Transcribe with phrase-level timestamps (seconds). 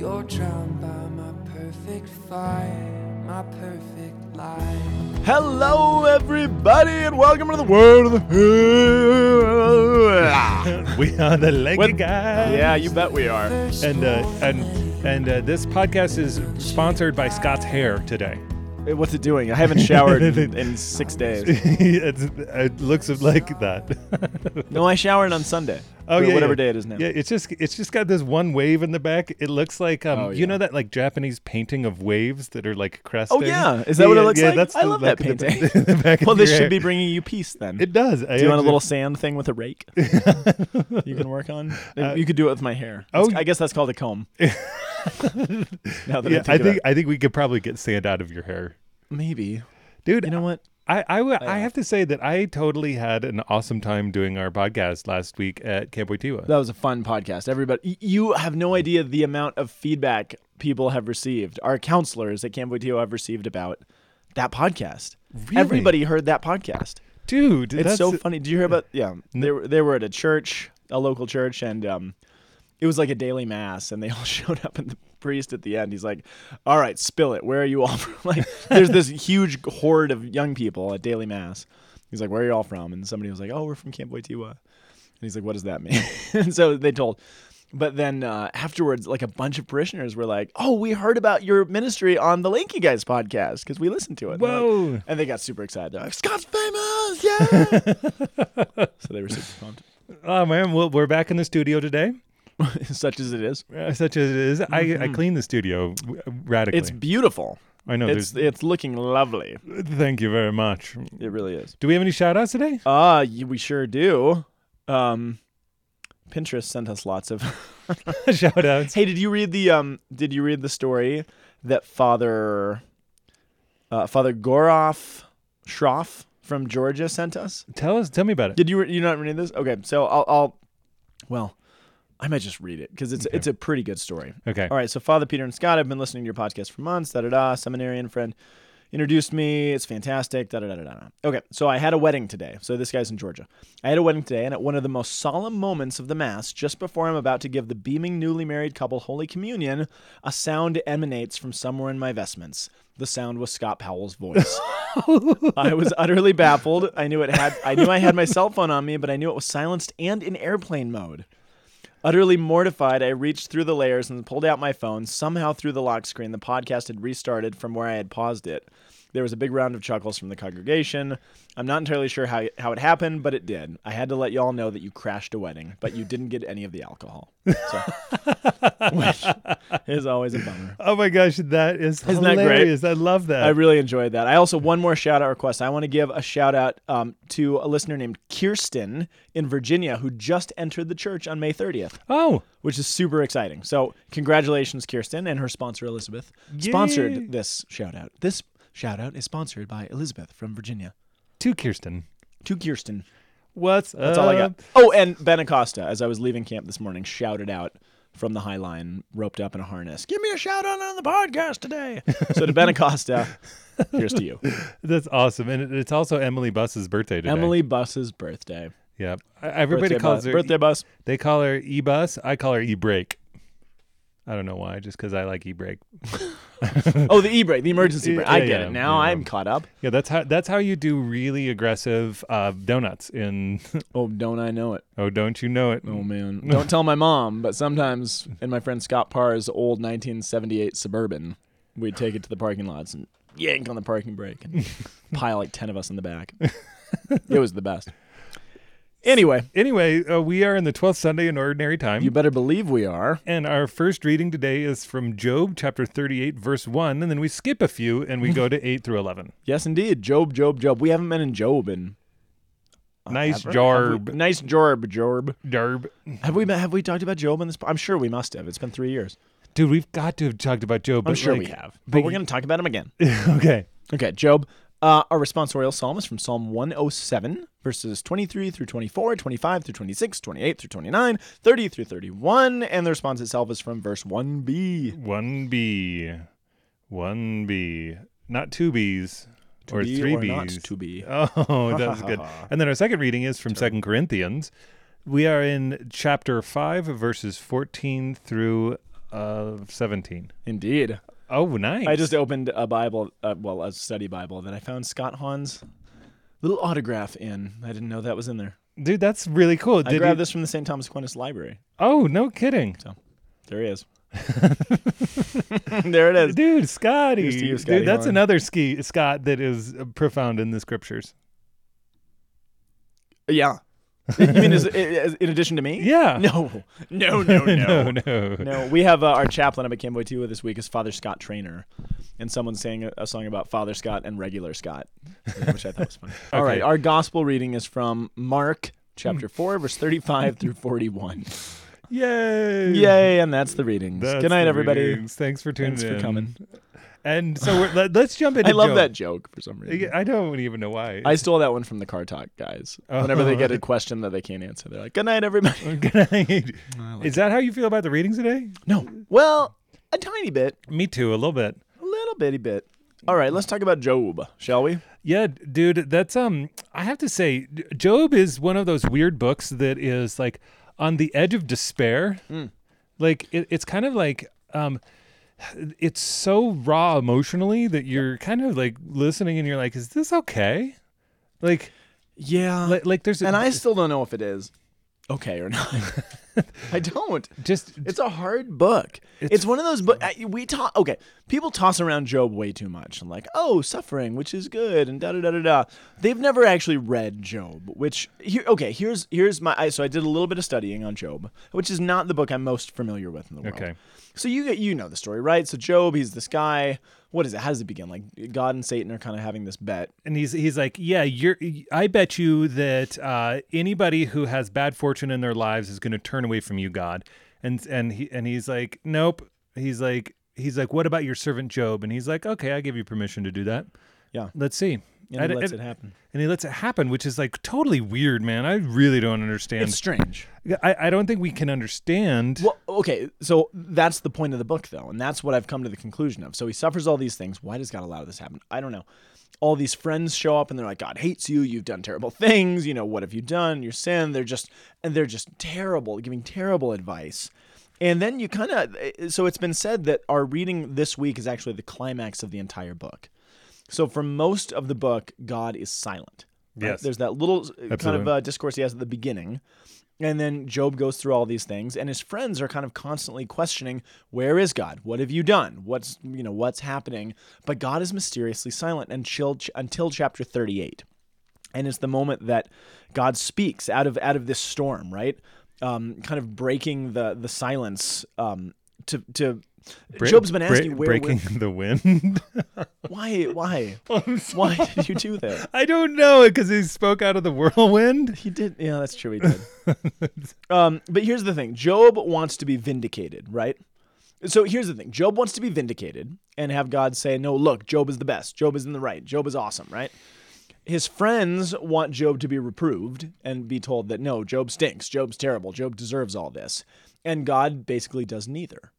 [0.00, 5.26] You're drowned by my perfect fire, my perfect life.
[5.26, 10.06] Hello, everybody, and welcome to the world of the hill.
[10.98, 12.56] we are the Leggy What- Guys.
[12.56, 13.48] yeah, you bet we are.
[13.48, 14.62] And uh, and
[15.04, 18.38] and uh, this podcast is sponsored by Scott's Hair today.
[18.86, 19.52] Hey, What's it doing?
[19.52, 21.44] I haven't showered in, in six days.
[21.46, 24.70] it's, it looks like that.
[24.70, 25.82] No, I showered on Sunday.
[26.10, 26.56] Oh yeah, whatever yeah.
[26.56, 26.96] day it is now.
[26.98, 29.30] Yeah, it's just it's just got this one wave in the back.
[29.38, 32.74] It looks like um, Oh, you know that like Japanese painting of waves that are
[32.74, 33.42] like cresting.
[33.42, 34.56] Oh yeah, is that what it looks like?
[34.56, 35.60] That's I love that painting.
[35.60, 37.80] the well, this should be bringing you peace then.
[37.80, 38.20] It does.
[38.20, 39.84] Do you want a little sand thing with a rake?
[39.96, 41.72] you can work on.
[42.16, 43.06] you could do it with my hair.
[43.14, 44.26] Uh, oh, I guess that's called a comb.
[44.38, 48.20] now that Yeah, I I think, think I think we could probably get sand out
[48.20, 48.76] of your hair,
[49.10, 49.62] maybe.
[50.04, 50.24] dude.
[50.24, 50.60] You know what?
[50.90, 51.58] I I, w- I Yeah.
[51.58, 55.60] have to say that I totally had an awesome time doing our podcast last week
[55.64, 56.46] at Camp Wojtyla.
[56.46, 57.48] That was a fun podcast.
[57.48, 61.58] Everybody, you have no idea the amount of feedback people have received.
[61.62, 63.78] Our counselors at Camp Wojtyla have received about
[64.34, 65.16] that podcast.
[65.32, 65.56] Really?
[65.56, 66.96] Everybody heard that podcast.
[67.26, 68.38] Dude, It's that's so funny.
[68.40, 68.86] Did you hear about?
[68.92, 72.14] Yeah, they were they were at a church, a local church, and um,
[72.80, 75.62] it was like a daily mass, and they all showed up, and the priest at
[75.62, 76.24] the end, he's like,
[76.66, 77.44] "All right, spill it.
[77.44, 81.26] Where are you all from?" like, there's this huge horde of young people at daily
[81.26, 81.66] mass.
[82.10, 84.10] He's like, "Where are you all from?" And somebody was like, "Oh, we're from Camp
[84.10, 84.58] Wojtyla." And
[85.20, 87.20] he's like, "What does that mean?" and so they told.
[87.72, 91.44] But then uh, afterwards, like a bunch of parishioners were like, "Oh, we heard about
[91.44, 94.62] your ministry on the Lanky Guys podcast because we listened to it." And they're like-
[94.62, 95.02] Whoa.
[95.06, 95.92] and they got super excited.
[95.92, 99.82] They're like, "Scott's famous, yeah!" so they were super pumped.
[100.24, 102.12] Oh man, well, we're back in the studio today,
[102.84, 104.60] Such as it is, uh, such as it is.
[104.60, 105.94] I, I cleaned the studio
[106.44, 106.78] radically.
[106.78, 107.58] it's beautiful.
[107.86, 108.08] I know.
[108.08, 109.56] it's there's, it's looking lovely.
[109.84, 110.96] thank you very much.
[111.18, 111.76] It really is.
[111.80, 112.80] Do we have any shout outs today?
[112.84, 114.44] Ah, we sure do.
[114.86, 115.38] Um,
[116.30, 117.42] Pinterest sent us lots of.
[118.32, 118.94] shout outs.
[118.94, 120.00] hey, did you read the um?
[120.14, 121.24] Did you read the story
[121.64, 122.82] that Father,
[123.90, 125.24] uh, Father Goroff
[125.66, 127.64] Schroff from Georgia sent us?
[127.74, 128.10] Tell us.
[128.10, 128.56] Tell me about it.
[128.56, 129.52] Did you you not read this?
[129.52, 130.56] Okay, so I'll, I'll
[131.28, 131.56] well,
[132.20, 134.34] I might just read it because it's it's a pretty good story.
[134.46, 134.68] Okay.
[134.70, 137.12] All right, so Father Peter and Scott, I've been listening to your podcast for months.
[137.12, 137.54] Da da da.
[137.54, 138.34] Seminarian friend
[138.92, 139.72] introduced me.
[139.72, 140.50] It's fantastic.
[140.50, 141.08] Da da da da da.
[141.24, 142.58] Okay, so I had a wedding today.
[142.60, 143.46] So this guy's in Georgia.
[143.82, 146.14] I had a wedding today, and at one of the most solemn moments of the
[146.14, 149.88] mass, just before I'm about to give the beaming newly married couple Holy Communion,
[150.22, 152.68] a sound emanates from somewhere in my vestments.
[152.98, 154.60] The sound was Scott Powell's voice.
[155.56, 156.90] I was utterly baffled.
[156.96, 157.56] I knew it had.
[157.64, 159.94] I knew I had my cell phone on me, but I knew it was silenced
[159.98, 161.24] and in airplane mode.
[162.02, 165.04] Utterly mortified, I reached through the layers and pulled out my phone.
[165.04, 168.66] Somehow, through the lock screen, the podcast had restarted from where I had paused it.
[169.12, 171.18] There was a big round of chuckles from the congregation.
[171.56, 173.76] I'm not entirely sure how, how it happened, but it did.
[173.84, 176.44] I had to let y'all know that you crashed a wedding, but you didn't get
[176.44, 177.32] any of the alcohol.
[177.46, 177.82] So,
[178.92, 179.24] which
[179.88, 180.76] is always a bummer.
[180.78, 182.84] Oh my gosh, that is Isn't that great?
[182.84, 183.42] I love that.
[183.42, 184.26] I really enjoyed that.
[184.26, 185.60] I also one more shout out request.
[185.60, 189.96] I want to give a shout out um, to a listener named Kirsten in Virginia
[189.96, 193.62] who just entered the church on May 30th, oh, which is super exciting.
[193.62, 196.70] So congratulations, Kirsten, and her sponsor Elizabeth Yay.
[196.70, 198.12] sponsored this shout out.
[198.20, 200.94] This shout out is sponsored by Elizabeth from Virginia.
[201.40, 202.04] to Kirsten.
[202.44, 203.04] To Kirsten.
[203.54, 204.54] What's That's all I got.
[204.76, 207.72] Oh, and Ben Acosta, as I was leaving camp this morning, shouted out
[208.12, 210.96] from the High Line, roped up in a harness, "Give me a shout out on
[210.96, 212.02] the podcast today."
[212.34, 213.26] so to Ben Acosta,
[213.90, 214.40] here's to you.
[214.82, 217.30] That's awesome, and it's also Emily Buss's birthday today.
[217.30, 218.70] Emily Bus's birthday.
[218.98, 220.24] Yeah, everybody birthday calls bus.
[220.26, 220.84] her birthday bus.
[221.04, 222.18] They call her E Bus.
[222.22, 223.18] I call her E Brake.
[224.26, 225.78] I don't know why, just because I like E Brake.
[227.08, 228.28] Oh, the e-brake, the emergency brake.
[228.28, 229.00] I get yeah, it now.
[229.00, 229.08] yeah.
[229.08, 229.66] I'm caught up.
[229.80, 233.60] Yeah, that's how that's how you do really aggressive uh, donuts in.
[233.94, 234.84] Oh, don't I know it?
[234.98, 235.82] oh, don't you know it?
[235.86, 237.40] Oh man, don't tell my mom.
[237.40, 241.36] But sometimes in my friend Scott Parr's old 1978 Suburban,
[241.76, 243.06] we'd take it to the parking lots and
[243.36, 244.68] yank on the parking brake and
[245.12, 246.34] pile like ten of us in the back.
[247.28, 247.88] it was the best.
[249.02, 252.02] Anyway, Anyway, uh, we are in the twelfth Sunday in Ordinary Time.
[252.02, 253.18] you better believe we are.
[253.26, 257.02] And our first reading today is from Job chapter 38, verse 1.
[257.02, 259.32] And then we skip a few and we go to 8 through 11.
[259.44, 260.02] Yes, indeed.
[260.02, 260.80] Job, Job, Job.
[260.82, 261.96] We haven't been in Job in.
[263.06, 263.52] uh, Nice ever.
[263.52, 264.10] Jarb.
[264.10, 265.34] We- Nice Jorb, Jorb.
[265.46, 265.86] Darb.
[266.22, 267.56] Have we have we talked about Job in this?
[267.66, 268.46] I'm sure we must have.
[268.48, 269.16] It's been three years.
[269.54, 271.08] Dude, we've got to have talked about Job.
[271.08, 272.92] I'm sure like- we have, but but we're going to talk about him again.
[273.28, 273.64] okay.
[273.94, 274.46] Okay, Job.
[274.82, 280.20] Uh, our responsorial psalm is from Psalm 107, verses 23 through 24, 25 through 26,
[280.20, 285.04] 28 through 29, 30 through 31, and the response itself is from verse 1b.
[285.04, 286.26] 1B.
[286.90, 287.98] 1B.
[288.28, 289.26] Not two B's.
[289.70, 290.30] or be three or B's.
[290.30, 291.04] not to be.
[291.06, 292.20] Oh, that's good.
[292.50, 294.50] And then our second reading is from Second Corinthians.
[295.04, 298.78] We are in chapter 5, verses 14 through
[299.12, 300.30] of 17.
[300.46, 301.00] Indeed.
[301.30, 301.86] Oh, nice.
[301.86, 305.62] I just opened a Bible, uh, well, a study Bible that I found Scott Hahn's
[306.42, 307.54] little autograph in.
[307.64, 308.56] I didn't know that was in there.
[308.82, 309.78] Dude, that's really cool.
[309.78, 310.66] I Did grabbed you- this from the St.
[310.66, 311.60] Thomas Aquinas Library.
[311.78, 312.76] Oh, no kidding.
[312.82, 312.94] So
[313.46, 313.84] there he is.
[315.84, 316.34] there it is.
[316.34, 317.22] Dude, Scotty.
[317.22, 321.14] You, Scotty Dude, that's another ski Scott that is profound in the scriptures.
[323.28, 323.58] Yeah.
[324.18, 325.80] You mean as, as, in addition to me?
[325.82, 326.18] Yeah.
[326.20, 326.62] No.
[326.90, 327.90] No, no, no.
[327.90, 328.36] no, no.
[328.36, 331.20] No, we have uh, our chaplain up at Camp Wojtyla this week is Father Scott
[331.20, 331.66] Traynor,
[332.18, 334.88] and someone sang a, a song about Father Scott and regular Scott,
[335.46, 336.12] which I thought was funny.
[336.32, 336.60] All right, Okay.
[336.62, 341.24] our gospel reading is from Mark chapter four, verse thirty-five through forty-one.
[341.88, 342.72] Yay.
[342.72, 344.02] Yay, and that's the readings.
[344.02, 344.80] That's Good night, everybody.
[344.90, 345.14] readings.
[345.16, 346.00] Thanks for tuning Thanks for in.
[346.00, 346.36] coming.
[347.04, 348.76] And so we're, let, us jump into I love Job.
[348.76, 349.90] that joke for some reason.
[349.92, 351.00] I don't even know why.
[351.04, 352.78] I stole that one from the Car Talk guys.
[352.88, 355.94] Whenever they get a question that they can't answer, they're like, "Good night, everybody." Good
[356.12, 356.54] night.
[357.02, 358.50] Is that how you feel about the readings today?
[358.66, 359.56] No, well,
[359.92, 361.56] a tiny bit, Me too, a little bit.
[361.80, 362.66] a little bitty bit.
[363.08, 364.78] All right, let's talk about Job, shall we?
[365.02, 369.48] Yeah, dude, that's um I have to say Job is one of those weird books
[369.48, 370.38] that is like
[370.78, 372.18] on the edge of despair.
[372.98, 374.78] Like it, it's kind of like um
[375.78, 380.12] it's so raw emotionally that you're kind of like listening and you're like is this
[380.12, 380.76] okay?
[381.40, 381.72] Like
[382.16, 384.52] Yeah, like, like there's a, and I still don't know if it is
[385.08, 385.74] okay or not.
[386.72, 387.28] I don't.
[387.44, 389.00] just It's a hard book.
[389.20, 390.74] It's, It's- one of those books we talk.
[390.76, 390.96] Okay,
[391.28, 395.00] people toss around Job way too much and like, oh, suffering, which is good, and
[395.00, 395.64] da da da da da.
[396.00, 397.62] They've never actually read Job.
[397.66, 399.54] Which here, okay, here's here's my.
[399.58, 402.14] I, so I did a little bit of studying on Job, which is not the
[402.14, 403.56] book I'm most familiar with in the world.
[403.56, 403.74] Okay.
[404.14, 405.46] So you get you know the story, right?
[405.46, 406.78] So Job, he's this guy.
[407.12, 407.38] What is it?
[407.40, 407.88] How does it begin?
[407.88, 409.90] Like God and Satan are kind of having this bet.
[410.06, 411.36] and he's he's like, yeah, you're.
[411.72, 415.90] I bet you that uh, anybody who has bad fortune in their lives is going
[415.92, 417.04] to turn away from you, God.
[417.42, 419.28] And and he and he's like, nope.
[419.54, 421.82] He's like he's like, what about your servant Job?
[421.84, 423.66] And he's like, okay, I give you permission to do that.
[424.12, 424.30] Yeah.
[424.34, 424.78] Let's see.
[425.12, 425.92] And I he lets I- it happen.
[426.12, 428.44] And he lets it happen, which is like totally weird, man.
[428.44, 429.62] I really don't understand.
[429.62, 430.26] It's strange.
[430.62, 432.40] I, I don't think we can understand.
[432.42, 435.62] Well, okay, so that's the point of the book, though, and that's what I've come
[435.62, 436.34] to the conclusion of.
[436.34, 437.44] So he suffers all these things.
[437.44, 438.40] Why does God allow this to happen?
[438.50, 438.84] I don't know.
[439.40, 441.40] All these friends show up and they're like, God hates you.
[441.40, 442.66] You've done terrible things.
[442.66, 443.62] You know what have you done?
[443.62, 444.12] Your sin.
[444.12, 444.50] They're just
[444.84, 447.30] and they're just terrible, giving terrible advice.
[447.80, 451.18] And then you kind of eh, so it's been said that our reading this week
[451.18, 453.08] is actually the climax of the entire book.
[453.68, 456.26] So for most of the book, God is silent.
[456.56, 456.70] Right?
[456.70, 456.80] Yes.
[456.82, 459.40] There's that little uh, kind of uh, discourse he has at the beginning.
[460.02, 463.26] And then Job goes through all these things, and his friends are kind of constantly
[463.26, 464.80] questioning, "Where is God?
[464.82, 465.60] What have you done?
[465.64, 467.12] What's you know what's happening?"
[467.44, 470.84] But God is mysteriously silent until until chapter thirty-eight,
[471.52, 472.48] and it's the moment that
[472.94, 475.18] God speaks out of out of this storm, right?
[475.60, 478.06] Um, kind of breaking the the silence.
[478.16, 478.54] Um,
[478.86, 479.40] to to
[479.98, 482.22] Bre- Job's been bre- asking where, breaking where the wind.
[482.88, 483.76] why why
[484.34, 485.50] why did you do that?
[485.54, 488.16] I don't know because he spoke out of the whirlwind.
[488.16, 488.56] He did.
[488.58, 489.12] Yeah, that's true.
[489.12, 489.40] He did.
[490.48, 493.56] um, but here's the thing: Job wants to be vindicated, right?
[494.26, 497.66] So here's the thing: Job wants to be vindicated and have God say, "No, look,
[497.66, 498.36] Job is the best.
[498.36, 499.04] Job is in the right.
[499.04, 499.92] Job is awesome." Right?
[500.64, 504.88] His friends want Job to be reproved and be told that no, Job stinks.
[504.88, 505.52] Job's terrible.
[505.52, 506.64] Job deserves all this,
[507.04, 508.72] and God basically does neither.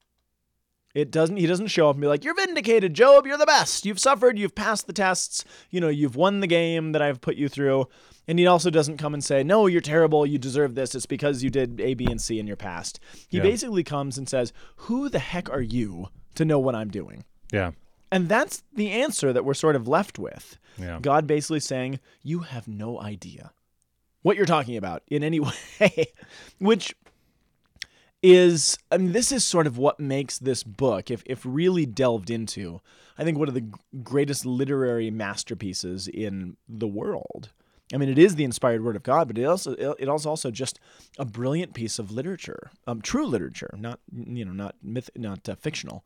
[0.93, 1.37] It doesn't.
[1.37, 3.25] He doesn't show up and be like, "You're vindicated, Job.
[3.25, 3.85] You're the best.
[3.85, 4.37] You've suffered.
[4.37, 5.45] You've passed the tests.
[5.69, 7.87] You know, you've won the game that I've put you through."
[8.27, 10.25] And he also doesn't come and say, "No, you're terrible.
[10.25, 10.93] You deserve this.
[10.93, 12.99] It's because you did A, B, and C in your past."
[13.29, 13.43] He Yeah.
[13.43, 17.23] basically comes and says, "Who the heck are you to know what I'm doing?"
[17.53, 17.71] Yeah.
[18.11, 20.57] And that's the answer that we're sort of left with.
[20.77, 20.99] Yeah.
[21.01, 23.53] God basically saying, You have no idea
[24.23, 25.39] what you're talking about in any
[25.79, 26.07] way.
[26.59, 26.93] Which
[28.23, 32.29] is, I mean, this is sort of what makes this book, if, if really delved
[32.29, 32.81] into,
[33.17, 33.67] I think one of the
[34.03, 37.49] greatest literary masterpieces in the world.
[37.93, 40.49] I mean, it is the inspired word of God, but it also it is also
[40.49, 40.79] just
[41.19, 45.55] a brilliant piece of literature, um, true literature, not you know, not myth, not uh,
[45.55, 46.05] fictional,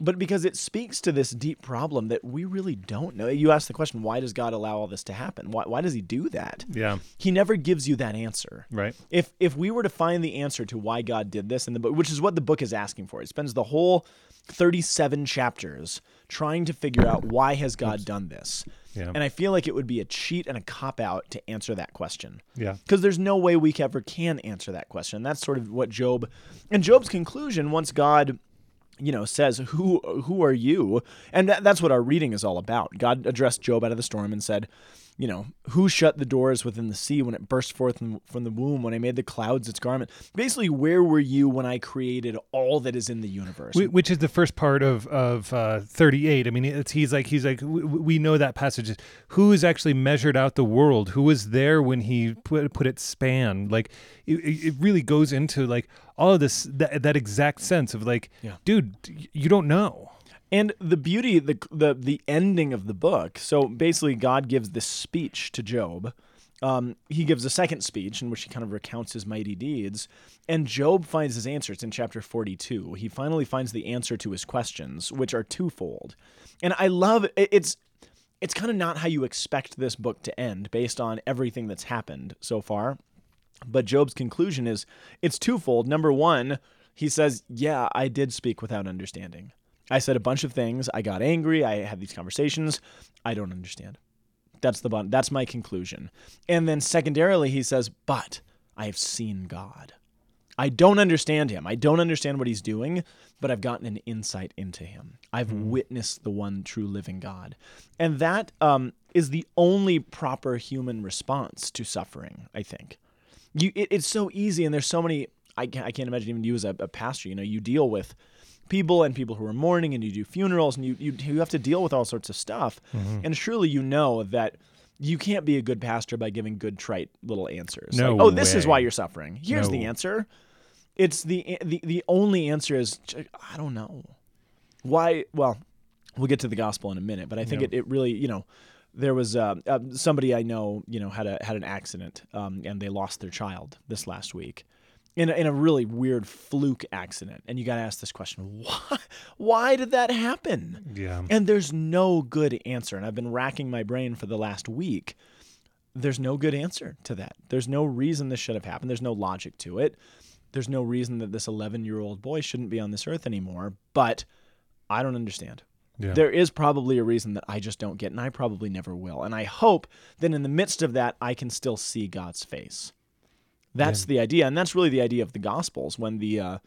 [0.00, 3.28] but because it speaks to this deep problem that we really don't know.
[3.28, 5.50] You ask the question, why does God allow all this to happen?
[5.50, 6.64] Why why does He do that?
[6.70, 6.98] Yeah.
[7.18, 8.66] He never gives you that answer.
[8.70, 8.94] Right.
[9.10, 11.80] If if we were to find the answer to why God did this in the
[11.80, 14.06] book, which is what the book is asking for, it spends the whole
[14.46, 18.64] 37 chapters trying to figure out why has God done this.
[18.94, 19.12] Yeah.
[19.14, 21.74] And I feel like it would be a cheat and a cop out to answer
[21.74, 22.40] that question.
[22.56, 22.76] Yeah.
[22.84, 25.22] Because there's no way we ever can answer that question.
[25.22, 26.28] That's sort of what Job
[26.70, 28.38] and Job's conclusion once God
[29.00, 31.02] you know, says, "Who who are you?"
[31.32, 32.98] And that, that's what our reading is all about.
[32.98, 34.68] God addressed Job out of the storm and said,
[35.20, 38.50] you know, who shut the doors within the sea when it burst forth from, the
[38.50, 40.10] womb, when I made the clouds its garment?
[40.34, 43.74] Basically, where were you when I created all that is in the universe?
[43.76, 46.46] Which is the first part of of uh, thirty eight.
[46.46, 48.96] I mean, it's he's like he's like we know that passage.
[49.28, 51.10] Who has actually measured out the world?
[51.10, 53.68] Who was there when he put put its span?
[53.68, 53.90] Like
[54.26, 55.86] it, it it really goes into like
[56.16, 58.56] all of this that that exact sense of like, Yeah.
[58.64, 58.94] dude,
[59.34, 60.12] you don't know.
[60.52, 63.38] And the beauty, the the the ending of the book.
[63.38, 66.12] So basically, God gives this speech to Job.
[66.62, 70.08] Um, he gives a second speech in which he kind of recounts his mighty deeds,
[70.48, 71.72] and Job finds his answer.
[71.72, 72.94] It's in chapter forty-two.
[72.94, 76.16] He finally finds the answer to his questions, which are twofold.
[76.62, 77.76] And I love it- it's
[78.40, 81.84] it's kind of not how you expect this book to end, based on everything that's
[81.84, 82.98] happened so far.
[83.66, 84.84] But Job's conclusion is
[85.22, 85.86] it's twofold.
[85.86, 86.58] Number one,
[86.94, 89.52] he says, Yeah, I did speak without understanding.
[89.90, 90.88] I said a bunch of things.
[90.94, 91.64] I got angry.
[91.64, 92.80] I had these conversations.
[93.24, 93.98] I don't understand.
[94.60, 95.10] That's the bottom.
[95.10, 96.10] That's my conclusion.
[96.48, 98.40] And then secondarily, he says, But
[98.76, 99.94] I have seen God.
[100.58, 101.66] I don't understand him.
[101.66, 103.02] I don't understand what he's doing,
[103.40, 105.16] but I've gotten an insight into him.
[105.32, 107.56] I've witnessed the one true living God.
[107.98, 112.98] And that um, is the only proper human response to suffering, I think.
[113.54, 115.28] You, it, it's so easy, and there's so many.
[115.56, 117.30] I can't, I can't imagine even you as a, a pastor.
[117.30, 118.14] You know, you deal with
[118.70, 121.50] people and people who are mourning, and you do funerals, and you you, you have
[121.50, 122.80] to deal with all sorts of stuff.
[122.94, 124.56] And surely you know that
[124.98, 127.96] you can't be a good pastor by giving good trite little answers.
[127.98, 129.38] No like, oh, this is why you're suffering.
[129.42, 130.26] Here's the answer.
[130.96, 132.98] It's the the the only answer is
[133.52, 134.04] I don't know
[134.82, 135.24] why.
[135.34, 135.58] Well,
[136.16, 137.66] we'll get to the gospel in a minute, but I think Yeah.
[137.72, 138.44] it, it really you know
[138.92, 142.62] there was uh, uh, somebody I know you know had a had an accident um,
[142.64, 144.64] and they lost their child this last week.
[145.16, 148.62] In a, in a really weird fluke accident, and you got to ask this question:
[148.62, 148.98] Why?
[149.36, 150.92] Why did that happen?
[150.94, 151.22] Yeah.
[151.28, 152.96] And there's no good answer.
[152.96, 155.16] And I've been racking my brain for the last week.
[155.94, 157.34] There's no good answer to that.
[157.48, 158.88] There's no reason this should have happened.
[158.88, 159.96] There's no logic to it.
[160.52, 163.74] There's no reason that this 11 year old boy shouldn't be on this earth anymore.
[163.92, 164.24] But
[164.88, 165.64] I don't understand.
[165.98, 166.14] Yeah.
[166.14, 169.22] There is probably a reason that I just don't get, and I probably never will.
[169.22, 169.86] And I hope
[170.20, 172.92] that in the midst of that, I can still see God's face.
[173.74, 175.98] That's the idea, and that's really the idea of the Gospels.
[175.98, 176.58] When the uh,